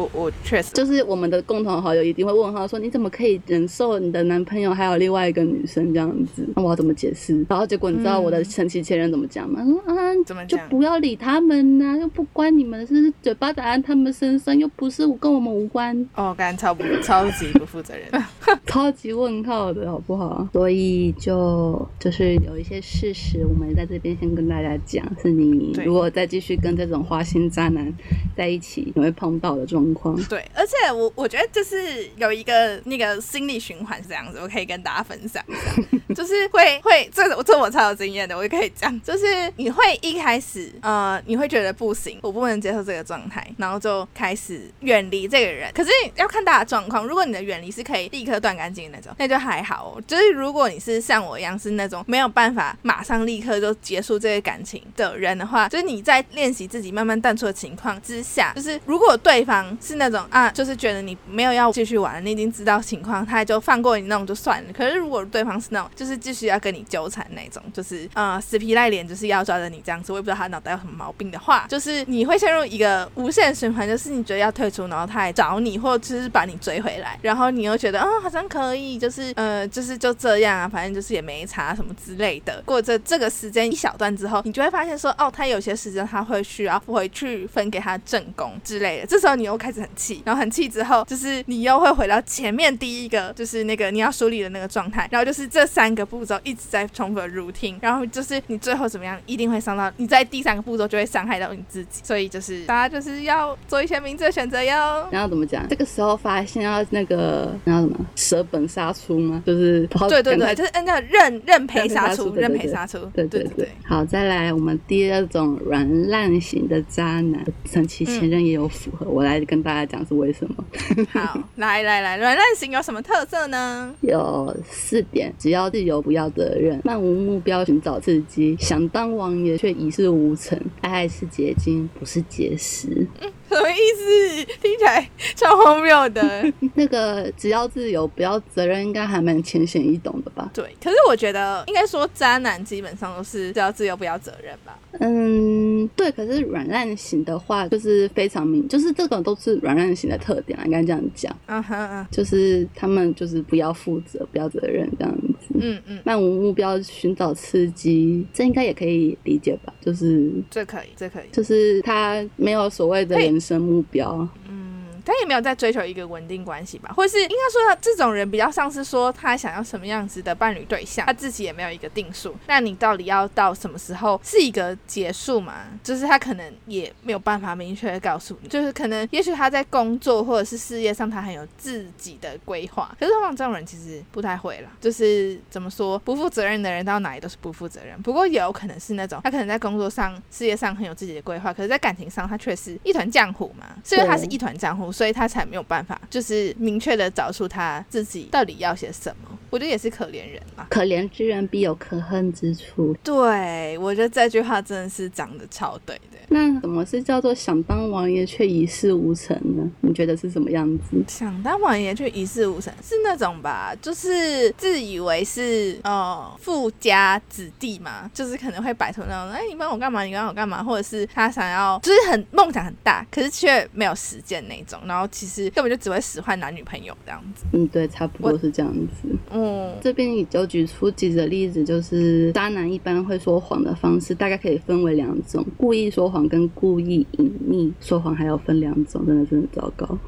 [0.00, 6.46] 我我确实就是我们的共同好友一定会问他说你怎么可以忍受你的男朋友还有另外一个女生这样子？
[6.56, 7.44] 那我要怎么解释？
[7.48, 9.62] 然后结果你知道我的前妻前任怎么讲吗？
[9.64, 16.08] 说啊，怎么就不要理他们呐，又不关你们是嘴巴打在他们身上，又不是跟我们无关。
[16.14, 18.22] 哦，感觉超不超级不负责任，
[18.66, 20.46] 超级问号的好不好？
[20.52, 27.90] 所以就就是有一些事实，我们在这边先跟大家讲，是你如果再继续跟这种花心渣男
[28.36, 29.66] 在一起，你会碰到的。
[29.70, 31.76] 状况对，而且我我觉得就是
[32.16, 45.70] 有一个那个心理循环是这样子，我可以跟大家分享一下， 就是会会这这我超有经验的，我也可以讲，就是你会一开始呃你会觉得不行，我不能接受这个状态，然后就开始远离这个人。
[45.74, 49.94] 可是要看大家状况，如果你的远离是可以立刻断干净的那种，那就还好。
[49.94, 64.72] 哦就是如果你是像我一样是那种没有办法马上立刻就结束这个感情的人的话，就是你在练习自己慢慢淡出的情况之下，就是如果对方是那种啊，就是觉得你没有要继续玩，你已经知道情况，他就放过你那种就算了。
[64.72, 82.62] 可是如果对方是那种，就是继续要跟你纠缠那种，就是呃死皮赖脸就是要抓着你这样子，我也不知道他脑袋有什么毛病的话，就是你会陷入一个无限循环，就是你觉得要退出，然后他来找你，或者就是把你追回来，然后你又觉得啊、好像可以，就是呃就是就这样啊，反正就是也没差什么之类的。
[82.64, 105.08] 过这这个时间一小段之后，你就会发现说哦，他有些时间他会需要回去分给他正宫之类的，这时候你又开始很气，然后很气之后，就是你又会回到前面第一个，就是那个你要梳理的那个状态，然后就是这三个步骤一直在重复的 routine，然后就是你最后怎么样，一定会伤到你在第三个步骤就会伤害到你自己，所以就是大家就是要做一些明智的选择哟。
[105.10, 105.68] 然后怎么讲？
[105.68, 109.42] 这个时候发现要那个那叫什么舍本杀出吗？
[109.46, 120.64] 就是对对对，就是嗯那个认认赔杀出，认赔杀出，对对对，好，再来我们第二种软烂型的渣男，神奇前任也有符合，我来跟大家讲是为什么。
[121.12, 123.94] 好，来来来，软烂型有什么特色呢？
[124.00, 133.06] 有四点：只要自由，不要责任；漫无目标，寻找刺激；想当王爷却一事无成；爱是结晶，不是结石。
[133.50, 134.44] 什么意思？
[134.62, 136.22] 听起来超荒谬的。
[136.74, 140.50] 那个只要自由，不要责任，应该还蛮浅显易懂的吧？
[140.54, 144.78] 对，可是我觉得应该说渣男基本上都是只要自由不要责任吧。
[145.00, 146.10] 嗯，对。
[146.12, 151.36] 可是软烂型的话，就是非常明，就是这种都是软烂型的特点啊，应该这样讲。
[151.46, 155.54] 啊哈啊就是他们就是不要负责，不要责任这样子。
[155.60, 159.72] 嗯嗯，漫无目标，寻找刺激，这应该也可以理解吧？
[159.80, 161.24] 就是这可以，这可以。
[161.32, 164.28] 就是他没有所谓的人生目标。
[165.04, 172.34] 他也没有在追求一个稳定关系吧，或是应该说他这种人比较像是说他想要什么样子的伴侣对象，他自己也没有一个定数。
[172.46, 175.64] 那你到底要到什么时候是一个结束嘛？
[175.82, 188.00] 就是他可能也没有办法明确的告诉你，就是可能也许他在工作或者是事业上他很有自己的规划，可是通常这种人其实不太会啦，就是怎么说不负责任的人到哪里都是不负责任。
[188.02, 199.38] 不过也有可能是那种他可能在工作上、事业上很有自己的规划，可是在感情上他却是一团浆糊嘛，是因为他是一团浆糊，所以他才没有办法就是明确的找出他自己到底要些什么。
[199.50, 200.66] 我觉得也是可怜人嘛。
[200.70, 202.96] 可怜之人必有可恨之处。
[203.02, 206.18] 对，我觉得这句话真的是讲的超对的。
[206.32, 209.68] 那什么是叫做想当王爷却一事无成呢？
[209.80, 211.02] 你觉得是什么样子？
[211.08, 227.44] 想当王爷却一事无成，是那种吧，就是自以为是呃富家子弟嘛，就是可能会摆出那种哎你帮我干嘛，你帮我干嘛，或者是他想要就是很梦想很大，可是却没有实践那种，然后其实根本就只会使唤男女朋友这样子。
[227.52, 229.08] 嗯，对，差不多是这样子。
[229.32, 239.98] 嗯，这边也就举出几个例子，就是渣男一般会说谎的方式，大概可以分为两种：故意说谎跟故意隐匿说谎，还要分两种，真的是很糟糕。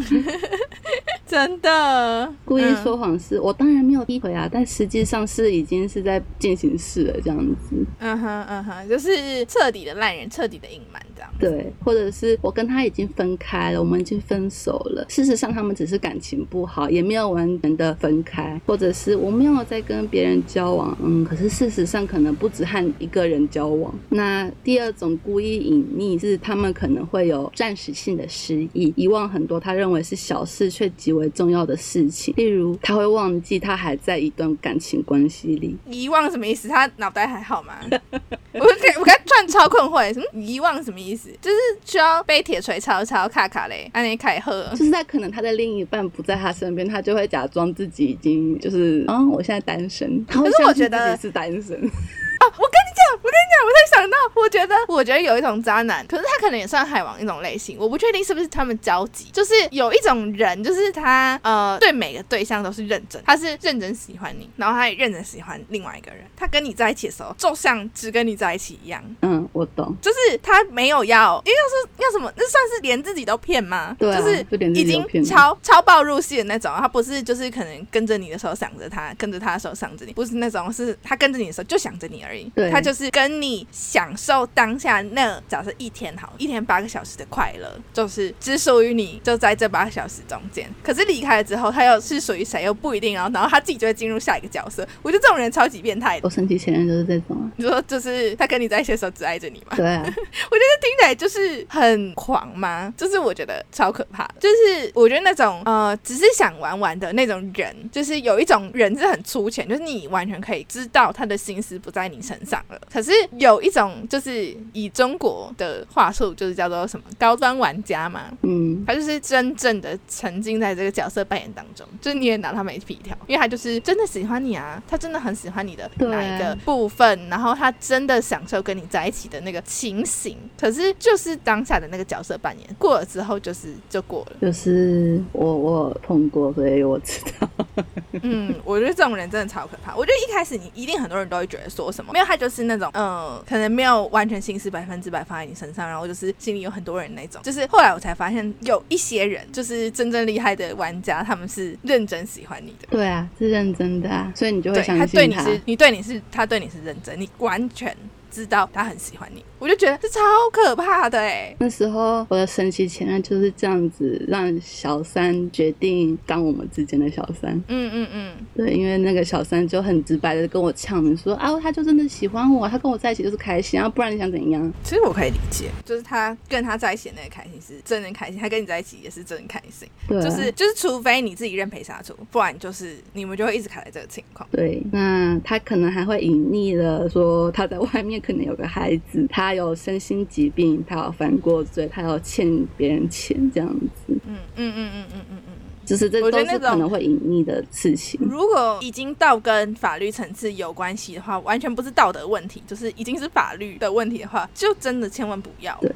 [1.26, 7.76] 真的故意说谎是、我当然没有诋毁啊，但实际上是已经是在进行式了这样子。
[8.00, 11.30] 嗯哼嗯哼，就是彻底的烂人，彻底的隐瞒这样。
[11.38, 15.06] 对，或者是我跟他已经分开了，我们已经分手了。
[15.08, 23.94] 事实上，他们只是感情不好，也没有完全的分开，或者是我没有在跟别人交往，嗯，可是事实上可能不止和一个人交往。
[24.08, 36.68] 那第二种故意隐匿是他们可能会有暂时性的失忆，遗忘很多他认为是小事却极为重要的事情，例如他会忘记他还在一段感情关系里，遗忘什么意思？
[36.68, 37.74] 他脑袋还好吗？
[38.52, 41.30] 我给我给他转超困惑，什么遗忘什么意思？
[41.40, 44.68] 就是需要被铁锤敲敲卡卡嘞，安妮凯赫。
[44.72, 51.76] 就是在可能他的另一半不在他身边，他就会假装自己已经就是啊、我现在单身，可是我觉得是单身。
[52.40, 59.26] 哦，我跟你讲，我跟你讲，我才想到，我觉得，我觉得有一种渣男，可是他可能也算海王一种类型，我不确定是不是他们交集。
[59.32, 66.24] 就是有一种人，就是他呃对每个对象都是认真，他是认真喜欢你，然后他也认真喜欢另外一个人。
[66.36, 73.96] 他跟你在一起的时候，就像只跟你在一起一样，嗯，我懂，就是他没有要，应该说要什么，那算是连自己都骗吗？
[73.98, 74.44] 对啊就是
[74.74, 82.50] 已经超超爆入戏的那种，他不是就是可能跟着你的时候想着他，跟着他的时候想着你，不是那种是他跟着你的时候就想着你而已。
[82.54, 90.68] 对他就是跟你享受当下那假设一天好，一天八个小时的快乐，就是只属于你，就在这八个小时中间。
[90.82, 94.86] 可是离开了之后，他又是属于谁又不一定，然后然后他自己就会进入下一个角色。
[95.02, 96.22] 我觉得这种人超级变态的。
[96.24, 97.52] 我神奇前任就是这种啊。
[97.56, 99.76] 你说就是他跟你在一起的时候只爱着你吗？
[99.76, 102.92] 对啊，我觉得听起来就是很狂吗？
[102.96, 104.28] 就是我觉得超可怕。
[104.40, 130.36] 就是我觉得那种呃，只是想玩玩的那种人，就是有一种人是很粗浅，就是你完全可以知道他的心思不在你身上了，可是有一种就是以中国的话术，就是叫做什么高端玩家嘛，嗯，他就是真正的沉浸在这个角色扮演当中，就是你也拿他没皮条，因为他就是真的喜欢你啊，他真的很喜欢你的哪一个部分，然后他真的享受跟你在一起的那个情形。
[130.58, 134.36] 可是就是当下的那个角色扮演过了之后，就是就过了。
[134.40, 137.48] 就是我我碰过，所以我知道。
[138.22, 139.94] 嗯，我觉得这种人真的超可怕。
[139.94, 147.42] 我觉得一开始你一定很多人都会觉得说什么，没有他就是那种，嗯，可能没有完全心思百分之百放在你身上，然后就是心里有很多人那种。
[147.42, 152.86] 就是后来我才发现，有一些人就是真正厉害的玩家，他们是认真喜欢你的。
[152.90, 157.94] 对啊，是认真的啊，所以你就会对相信他对你是，你对你是，他对你是认真，你完全
[158.30, 159.44] 知道他很喜欢你。
[159.58, 167.52] 我就觉得这超可怕的哎、那时候我的神奇前任就是这样子，让小三决定当我们之间的小三。
[167.68, 174.72] 嗯嗯嗯，对，因为那个小三就很直白的跟我呛明说啊，他就真的喜欢我，他跟我在一起就是开心啊，不然你想怎样？
[174.82, 179.86] 其实我可以理解，就是他跟他在一起的那个开心是真的开心，他跟你在一起也是真的开心。
[180.08, 184.48] 对啊，就是就是，除非你自己认赔杀出，不然就是你们就会一直卡在这个情况。
[184.50, 195.52] 对，那他可能还会隐匿了说他在外面可能有个孩子，他有身心疾病，他有犯过罪，他有欠别人钱这样子，嗯嗯嗯嗯嗯嗯嗯。
[195.86, 198.20] 就是这都是可能会隐匿的事情。
[198.22, 205.76] 如果已经到跟法律层次有关系的话，完全不是道德问题，就是已经是法律的问题的话，就真的千万不要。
[205.80, 205.92] 对，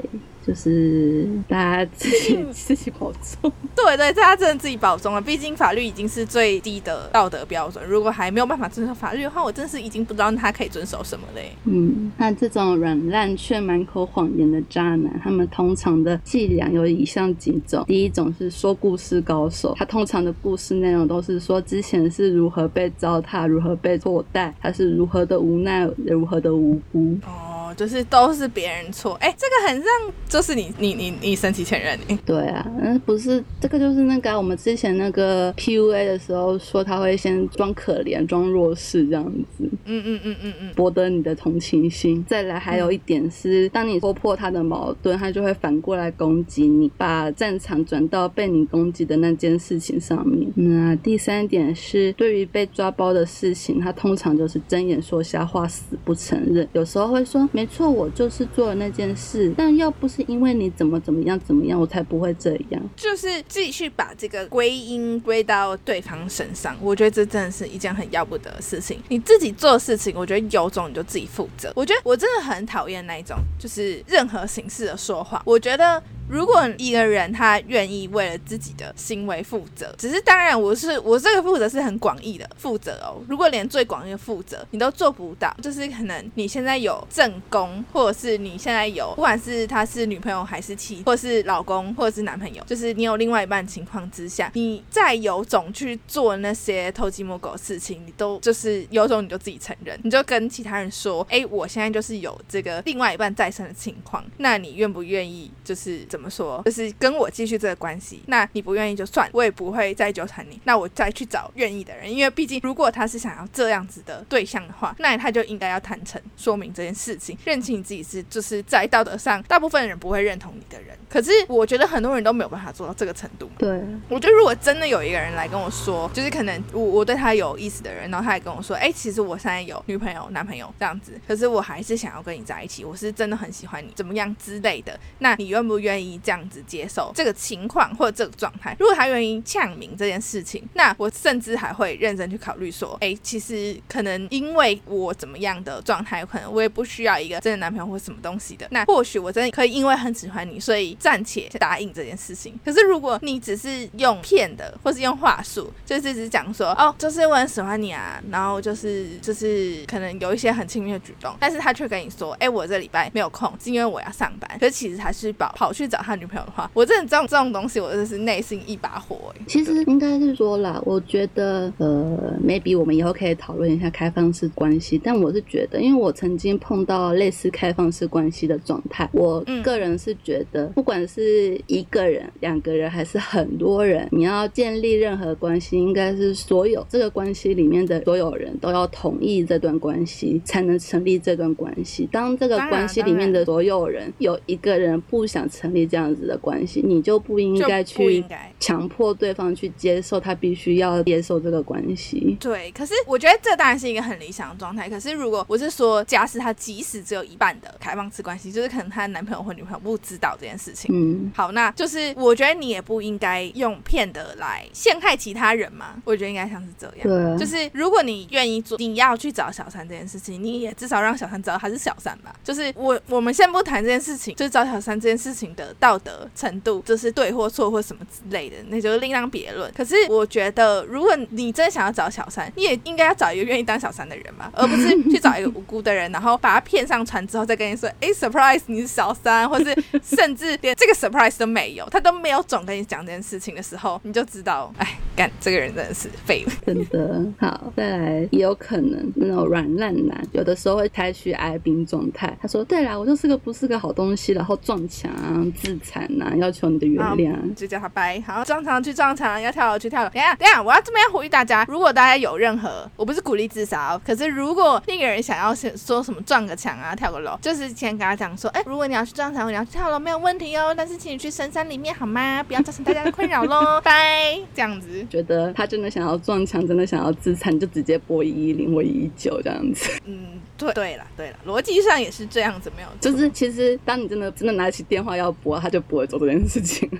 [0.47, 3.51] 就是大家自己自己保重。
[3.74, 7.84] 对对，大家真的自己保重了，毕竟法律已经是最低的道德标准。
[7.86, 11.51] 如果还没有办法遵守法律的话，我真是已经不知道他可以遵守什么嘞。
[11.64, 17.84] 嗯，那这种软烂却满口谎言的渣男，他们通常的伎俩有以下几种。
[17.86, 27.16] 第一种是说故事高手，他通常的故事内容都是说之前是如何被糟蹋，如何被错待，他是如何的无奈，如何的无辜。
[27.26, 29.14] 哦，就是都是别人错。
[29.14, 32.18] 哎，这个很让，就是你你你你生气前任哎。
[32.25, 39.25] 对啊，嗯，不是这个就是那个啊、我们之前那个 PUA 的时候说他会先装可怜、装弱势这样
[39.57, 39.68] 子。
[39.85, 40.72] 嗯嗯嗯嗯嗯。
[40.75, 42.25] 博得你的同情心。
[42.29, 50.51] 再来，还有一点是，当你戳破他的矛盾，他就会反过来攻击你，把战场转到被你攻击的那件事情上面。
[50.55, 56.66] 那第三点是，对于被抓包的事情，他通常就是睁眼说瞎话，死不承认。
[56.72, 62.91] 有时候会说，没没错，我就是做了那件事，但要不是因为你怎么怎么样怎么样，我才不会这样。
[62.95, 69.03] 就是继续把这个归因归到对方身上，我觉得这真的是一件很要不得的事情。
[69.09, 71.73] 你自己做事情，我觉得有种你就自己负责。
[71.75, 75.41] 我觉得我真的很讨厌那一种，就是任何形式的说话。
[75.47, 76.03] 我觉得。
[76.35, 83.22] 如果一个人他愿意为了自己的行为负责，只是当然我是我这个负责是很广义的负责哦。
[83.28, 106.05] 如果连最广义的负责你都做不到，就是可能你现在有正宫，或者是你现在有不管是他是女朋友还是妻，或者是老公或者是男朋友，就是你有另外一半情况之下，你再有种去做那些偷鸡摸狗的事情，你都就是有种你就自己承认，你就跟其他人说，哎，我现在就是有这个另外一半在身的情况，那你愿不愿意就是？
[106.14, 106.62] 怎么说？
[106.64, 110.61] 就是跟我继续这个关系，那你不愿意就算，我也不会再纠缠你。
[110.64, 120.97] 那我再去找愿意的人，因为毕竟如果他是想要这样子的对象的话，那他就应该要坦诚说明这件事情，认清你自己是就是在道德上大部分人不会认同你的人。
[121.09, 123.49] 可是我觉得很多人都没有办法做到这个程度。
[123.59, 134.99] 对，我觉得如果真的有一个人来跟我说，就是可能我我对他有意思的人，然后他也跟我说，哎、其实我现在有女朋友、男朋友这样子，可是我还是想要跟你在一起，我是真的很喜欢你，怎么样之类的。
[135.18, 138.77] 那你愿不愿意这样子接受这个情况或者这个状态？
[138.79, 148.67] 如果他愿意呛明这件事情，那我甚至还会认真去考虑说，哎、其实可能因为我怎么样的状态，可能我也不需要一个真的男朋友或什么东西的。
[148.71, 152.59] 那或许我真的可以因为很喜欢你，所以暂且答应这件事情。
[152.65, 164.59] 可是如果你只是用骗的，或是用话术，就是只是讲说，哦，就是我很喜欢你啊，然后就是就是可能有一些很亲密的举动，但是他却跟你说，哎、我这礼拜没有空，是因为我要上班。
[164.59, 169.40] 可是其实他是跑跑去找他女朋友的话，我真的这种这种东西，我真的是内心一把火、欸。
[169.47, 175.01] 其实应该是说啦，我觉得呃，maybe 我们以后可以讨论一下开放式关系。
[175.03, 192.09] 但我是觉得，因为我曾经碰到类似开放式关系的状态，我嗯个人是觉得，不管是一个人、两个人还是很多人，你要建立任何关系，应该是所有这个关系里面的所有人都要同意这段关系，才能成立这段关系。
[192.11, 198.24] 当这个关系里面的所有人有一个人不想成立立这样子的关系，你就不应该去。
[198.61, 202.35] 强迫对方去接受，他必须要接受这个关系。
[202.41, 204.89] 对，可是我觉得这当然是一个很理想的状态。
[204.89, 216.03] 可是如果我是说，假使他即使只有一半的开放式关系，就是可能他的男朋友或女朋友不知道这件事情，嗯，好，那就是我觉得你也不应该用骗的来陷害其他人嘛。
[216.07, 216.97] 我觉得应该像是这样。
[217.03, 222.35] 对啊，就是如果你愿意做，你要去找小三这件事情，你也至少让小三知道他是小三吧。
[222.43, 229.70] 就是我我们先不谈这件事情，就是找小三这件事情的道德程度，就是对或错或什么之类的，那就是另当别论。
[229.77, 246.51] 可是我觉得，如果你真的想要找小三，你也应该要找一个愿意当小三的人吧，而不是去找一个无辜的人，然后把他骗上船之后再跟你说，哎，surprise 你是小三， 或是甚至连这个 surprise 都没有，他都没有总跟你讲这件事情的时候，你就知道，哎，干这个人真的是废物。
[246.64, 252.37] 真的好，再来也有可能那种软烂男，有的时候会采取哀兵状态。
[252.41, 257.35] 他说：“对啦，我就是个不是个好东西，然后撞墙啊、自残啊，要求你的原谅。
[257.55, 258.23] 就叫他掰。
[258.27, 260.11] 好，撞墙去撞墙，要跳楼去跳楼。
[260.11, 272.43] 等下，等下，我要这边呼吁大家，如果大家有任何，我不是鼓励自杀哦，可是如果那个人想要是说什么撞个墙啊、跳个楼，就是先跟他讲说，哎，如果你要去撞墙，你要去跳楼没有问题哦，但是请你去深山里面好吗？
[272.43, 274.39] 不要造成大家的困扰喽， 拜。
[274.55, 279.91] 这样子，觉得他真的想要撞墙，真的想要自残，就直接拨一一零或一一九这样子。
[280.05, 286.91] 嗯，对对了对了，逻辑上也是这样子，没有，就是其实当你真的真的拿起电话要拨，他就不会做这件事情。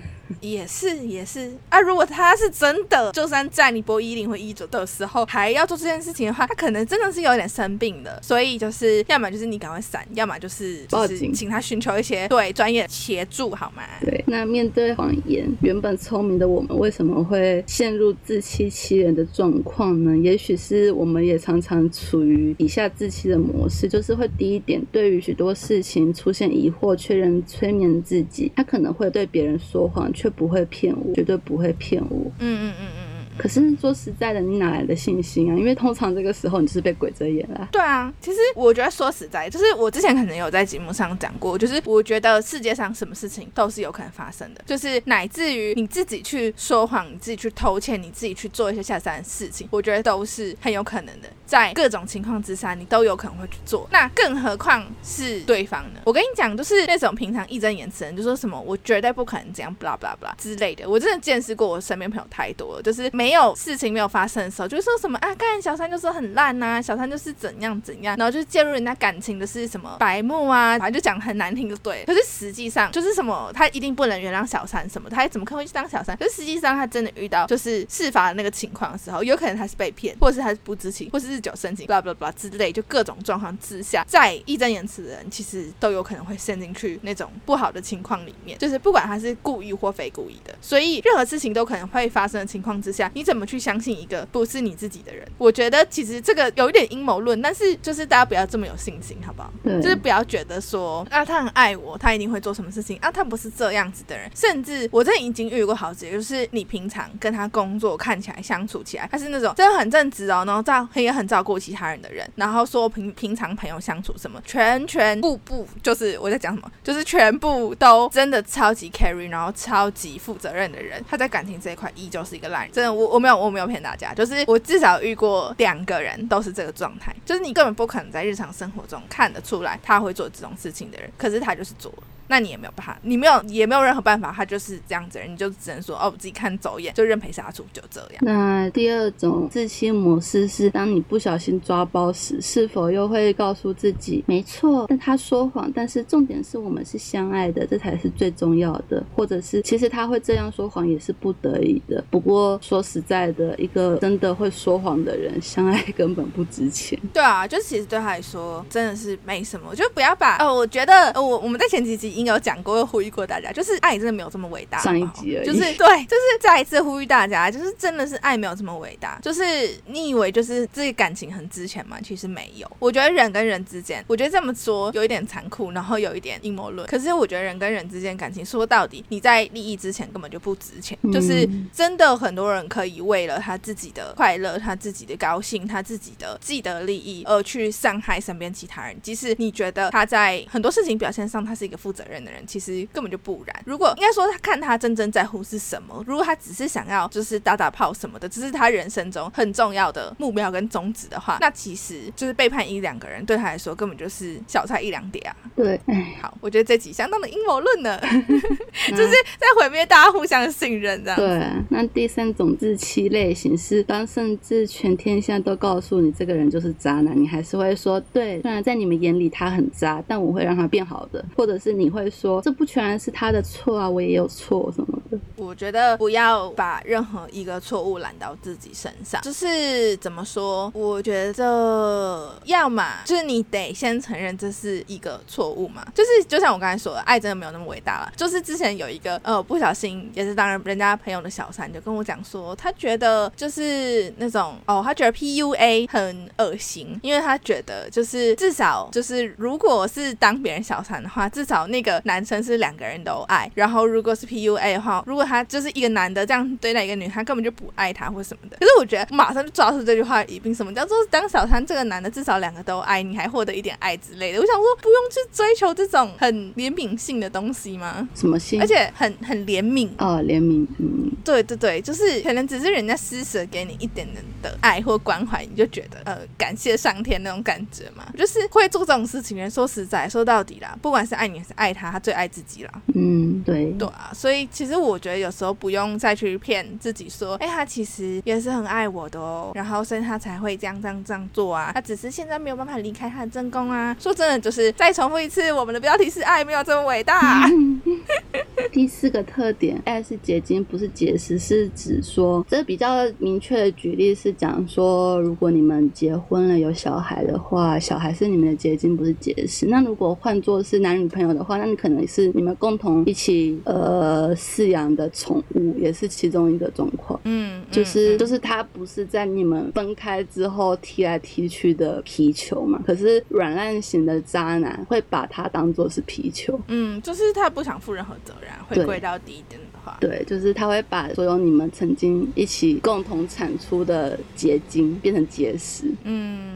[0.41, 13.83] 也是也是啊，如果他是真的，就算在你播一零或一九的时候还要做这件事情的话，他可能真的是有点生病的，所以就是要么就是你赶快闪，要么就是就是报警请他寻求一些对专业协助，好吗？
[14.01, 20.17] 对，那面对谎言，原本聪明的我们为什么会陷入自欺欺人的状况呢？
[20.17, 32.31] 也许是我们也常常处于以下自欺的模式，就是会第一点对于许多事情出现疑惑，确认催眠自己，他可能会对别人说谎，却不会骗我，绝对不会骗我。
[32.39, 33.14] 嗯嗯嗯嗯。
[33.37, 35.57] 可是说实在的，你哪来的信心啊？
[35.57, 37.67] 因为通常这个时候你是被鬼遮眼啦。
[37.71, 53.87] 对啊，其实我觉得说实在，就是我之前可能有在节目上讲过，就是我觉得世界上什么事情都是有可能发生的，就是乃至于你自己去说谎，你自己去偷窃，你自己去做一些下三的事情，我觉得都是很有可能的，在各种情况之下，你都有可能会去做。
[53.91, 55.99] 那更何况是对方呢？
[56.05, 72.03] 我跟你讲，就是那种平常义正言辞，就说什么我绝对不可能这样，blah blah blah 之类的，我真的见识过我身边朋友太多了，就是没有事情没有发生的时候，就说什么啊，干小三就是很烂呐、小三就是怎样怎样，然后就是介入人家感情的是什么白目啊，反正就讲很难听就对。
[72.05, 76.15] 可是实际上就是什么，他一定不能原谅小三什么，他怎么可能会去当小三？
[76.17, 95.25] 可是实际上他真的遇到就是事发的那个情况的时候，有可能他是被骗，或者是他是不知情， 或是日久生情，blah blah blah 之类，就各种状况之下，在义正言辞的人其实都有可能会陷进去那种不好的情况里面，就是不管他是故意或非故意的，所以任何事情都可能会发生的情况之下，你怎么去相信一个不是你自己的人？
[95.37, 99.51] 我觉得其实这个有一点阴谋论，但是就是大家不要这么有信心，好不好？
[99.63, 104.29] 对，就是不要觉得说啊，他很爱我，他一定会做什么事情啊，他不是这样子的人。
[104.35, 122.71] 甚至我真的已经遇过好几个，就是你平常跟他工作看起来相处起来，他是那种真的很正直哦，然后照也很照顾其他人的人，然后说平平常朋友相处什么，全全部部就是我在讲什么，就是全部都真的超级 carry，然后超级负责任的人，他在感情这一块依旧是一个烂人。
[122.71, 132.03] 真的，我我没有我没有骗大家，就是我至少遇过两个人都是这个状态，就是你根本不可能在日常生活中看得出来他会做这种事情的人，可是他就是做了。
[132.27, 138.11] 那你也没有办法，你没有也没有任何办法，他就是这样子人，你就只能说哦，我自己看走眼，就认赔杀出，就这样。
[138.21, 152.03] 那第二种自欺模式是，当你不小心抓包时，是否又会告诉自己，没错，但他说谎，但是重点是我们是相爱的，这才是最重要的，或者是其实他会这样说谎也是不得已的。
[152.09, 156.99] 不过说实在的，一个真的会说谎的人，相爱根本不值钱。
[157.13, 164.79] 对啊，就其实对他来说真的是没什么，就不要把哦，我觉得呃，我我们在前几集已经有讲过，又呼吁过大家，就是爱真的没有这么伟大。
[164.79, 169.19] 上一好不好集而已就是对，就是再一次呼吁大家，就是真的是爱没有这么伟大。
[169.21, 169.43] 就是
[169.85, 171.97] 你以为就是这个感情很值钱吗？
[172.01, 172.71] 其实没有。
[172.79, 176.87] 我觉得人跟人之间，我觉得这么说有一点残酷，然后有一点阴谋论。
[176.87, 180.97] 可是我觉得人跟人之间感情，说到底，你在利益之前根本就不值钱。
[181.11, 188.95] 就是嗯真的很多人可以为了他自己的快乐、他自己的高兴、他自己的既得利益而去伤害身边其他人。
[189.01, 193.63] 即使你觉得他在很多事情表现上他是一个负责任的人，其实根本就不然。
[193.65, 205.35] 如果应该说他看他真正在乎是什么，如果他只是想要就是打打炮什么的，只是他人生中很重要的目标跟宗旨的话，那其实就是背叛一两个人对他来说根本就是小菜一两碟啊。
[205.55, 207.99] 对，哎，好，我觉得这集相当的阴谋论呢，
[208.89, 211.17] 就是在毁灭大家互相信任这样。
[211.17, 225.17] 对，那第三种自欺类型是当甚至全天下都告诉你这个人就是渣男，你还是会说对，虽然在你们眼里他很渣，但我会让他变好的，或者是你会说这不全是他的错啊，我也有错什么的。
[225.35, 230.71] 我觉得不要把任何一个错误揽到自己身上，就是怎么说？
[230.73, 238.11] 我觉得要么就是你得先承认这是一个错误嘛，就是就像我刚才说的，爱真的没有那么伟大了。
[238.15, 258.57] 就是之前有一个呃不小心也是当然人家朋友的小三就跟我讲说，他觉得就是那种哦，他觉得 PUA 很恶心，因为他觉得就是至少就是如果是当别人小三的话，至少那个男生是两个人都爱，然后如果是 PUA 的话，如果他就是一个男的这样对待一个女，他根本就不爱她或什么的。
[258.59, 261.65] 可是我觉得马上就抓住这句话的疑病，什么叫做当小三？
[261.65, 264.39] 这个男的至少两个都爱，你还获得一点爱之类的。
[264.39, 268.07] 我想说，不用去追求这种很怜悯性的东西吗？
[268.13, 268.61] 什么性？
[268.61, 269.89] 而且很很怜悯。
[269.97, 278.05] 哦，怜悯，嗯，对对对，就是可能只是人家施舍给你一点点的爱或关怀，你就觉得呃感谢上天那种感觉嘛。
[278.15, 282.71] 就是会做这种事情的人，说实在说到底啦，不管是爱你还是爱他，他最爱自己啦。
[282.93, 293.95] 嗯，对，对啊，所以其实我觉得有时候不用再去骗自己说，哎，他其实也是很爱我的哦，然后所以他才会这样这样这样做啊，他只是现在没有办法离开他的正宫啊。
[293.99, 297.49] 说真的，就是再重复一次，我们的标题是爱没有这么伟大。
[298.71, 309.67] 第四个特点，爱是结晶，不是解释，是指说，这比较明确的举例是讲说，如果你们结婚了有小孩的话，小孩是你们的结晶，不是解释。
[309.67, 317.19] 那如果换作是男女朋友的话，那你可能是你们共同一起呃饲养的宠物，也是其中一个状况。
[317.23, 322.81] 嗯，就是就是他不是在你们分开之后踢来踢去的皮球嘛？
[322.85, 326.59] 可是软烂型的渣男会把它当做是皮球。
[326.67, 329.97] 嗯，就是他不想负任何责任，会归到低一点的话。
[329.99, 335.91] 对，就是他会把所有你们曾经一起共同产出的结晶变成结石。
[336.03, 336.54] 嗯。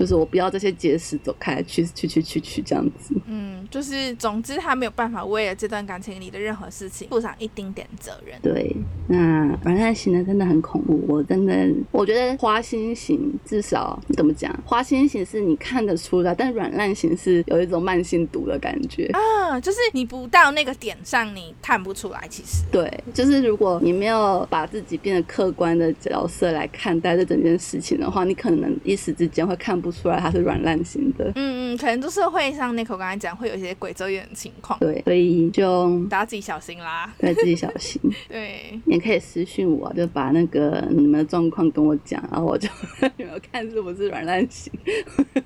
[0.00, 3.14] 就是我不要这些结石走开，去去去去去这样子。
[3.26, 8.40] 嗯，就是总之他没有办法为了这段感情里的任何事情负上一丁点责任。
[8.40, 8.74] 对，
[9.06, 11.04] 那软烂型的真的很恐怖。
[11.06, 14.50] 我真的，我觉得花心型至少怎么讲？
[14.64, 19.60] 花心型是你看得出来，但软烂型是有一种慢性毒的感觉啊。
[19.60, 22.26] 就是你不到那个点上，你看不出来。
[22.30, 29.89] 其实，对，就是如果你没有把自己变得客观的角色来看待这整件事情的话，你可能一时之间会看不。
[29.90, 42.68] 出来他是软烂型的，嗯嗯，可能就是会像 Nico 刚才讲，会有一些鬼遮眼的情况，对，所以就大家自己小心啦， 对自己小心， 对，也可以私信我，就把那个你们的状况跟我讲，然后我就
[43.52, 44.72] 看是不是软烂型，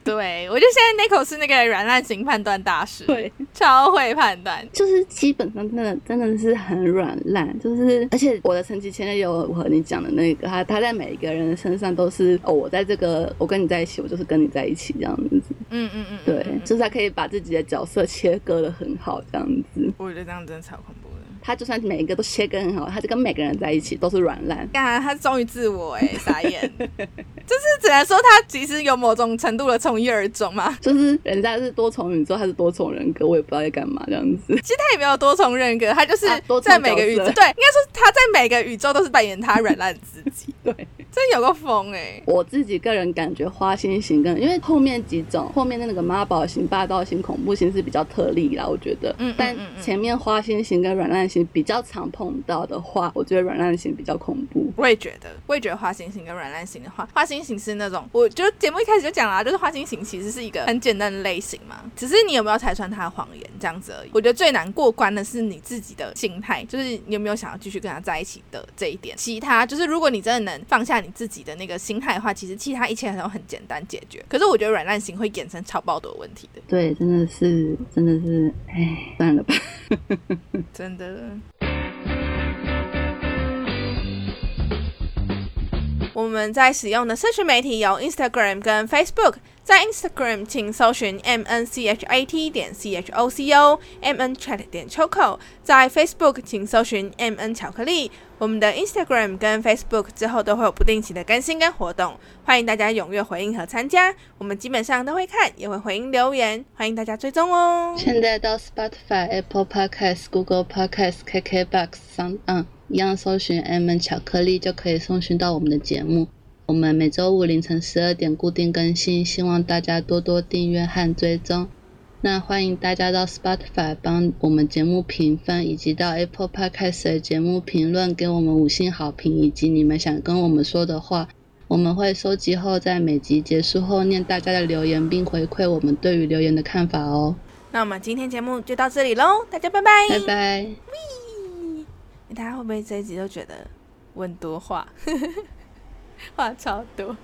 [0.04, 14.33] 对我觉得现在 Nico 是那个软烂型判断大师，对，超会判断，就是基本上真的真的是很软烂，就是而且我的成绩前面有我和你讲的那个，他他在每一个人的身上都是哦，我在这个我跟你在一起，我就是跟。
[14.34, 19.92] 跟你在一起这样子，嗯嗯嗯，对，就是他可以把自己的角色切割的很好，这样子。
[19.96, 21.14] 我觉得这样真的超恐怖的。
[21.40, 24.66] 他就算每一个都切割很好，他就跟每个人在一起都是软烂。
[24.72, 26.72] 干，他忠于自我哎， 傻眼。
[26.78, 30.74] 就是只能说他其实有某种程度的从一而终嘛。
[30.80, 34.42] 就是人家是多重宇宙，他是多重人格，我也不知道在干嘛这样子。
[34.48, 36.26] 其实他也没有多重人格，他就是
[36.62, 40.53] 在每个宇宙，对，应该说他在每个宇宙都是扮演他软烂自己。
[40.64, 40.74] 对。
[41.12, 42.20] 真有个疯哎！
[42.26, 49.14] 我自己个人感觉花心型跟因为后面几种后面的那个妈宝型、霸道型、恐怖型是比较特例啦，我觉得。
[49.18, 49.32] 嗯。
[49.38, 54.72] 但前面花心型跟软烂型比较常碰到的话，我觉得软烂型比较恐怖。
[54.76, 64.10] 我也觉得，我也觉得花心型跟软烂型的话，花心型是那种，我就节目一开始就讲了，就是花心型其实是一个很简单的类型嘛，只是你有没有拆穿他的谎言这样子而已。
[64.12, 69.16] 我觉得最难过关的是你自己的心态，就是你有没有想要继续跟他在一起的这一点。
[69.16, 71.00] 其他就是如果你真的能放下。
[71.00, 74.24] 你自己的那个心态的话，其实其他一切都很简单解决。
[74.28, 76.62] 可是我觉得软烂型会衍生超爆多问题的。
[76.68, 79.54] 对，真的是，真的是，哎，算了吧，
[80.72, 81.73] 真的。
[86.14, 89.34] 我们在使用的社群媒体有 Instagram 跟 Facebook。
[89.64, 94.20] 在 Instagram 请搜寻 M N C H A T 点 C H O C O M
[94.20, 95.38] N Chat 点 Choco。
[95.62, 98.12] 在 Facebook 请搜寻 M N 巧克力。
[98.36, 104.14] 我们的 Instagram 跟 Facebook 之后都会有不定期的更新跟活动，欢迎大家踊跃回应和参加。
[104.36, 107.94] 我们基本上都会看，也会回应留言，欢迎大家追踪哦。
[107.96, 116.28] 现在到 Spotify、Apple Podcasts、Google Podcasts、KKBox 上，嗯，一样搜寻 M N 巧克力就可以搜寻到我们的节目。
[116.66, 121.66] 我们每周五凌晨十二点固定更新，希望大家多多订阅和追踪。
[122.20, 131.28] 那欢迎大家到 Spotify 帮我们节目评分，以及到 Apple Podcast 的节目评论给我们五星好评，以及你们想跟我们说的话，
[131.66, 137.34] 我们会收集后在每集结束后念大家的留言，并回馈我们对于留言的看法哦。
[137.72, 141.23] 那我们今天节目就到这里喽，大家拜拜，拜拜。
[142.34, 143.66] 大家会不会这一集都觉得
[144.14, 144.86] 问多话？
[146.34, 147.16] 话超多。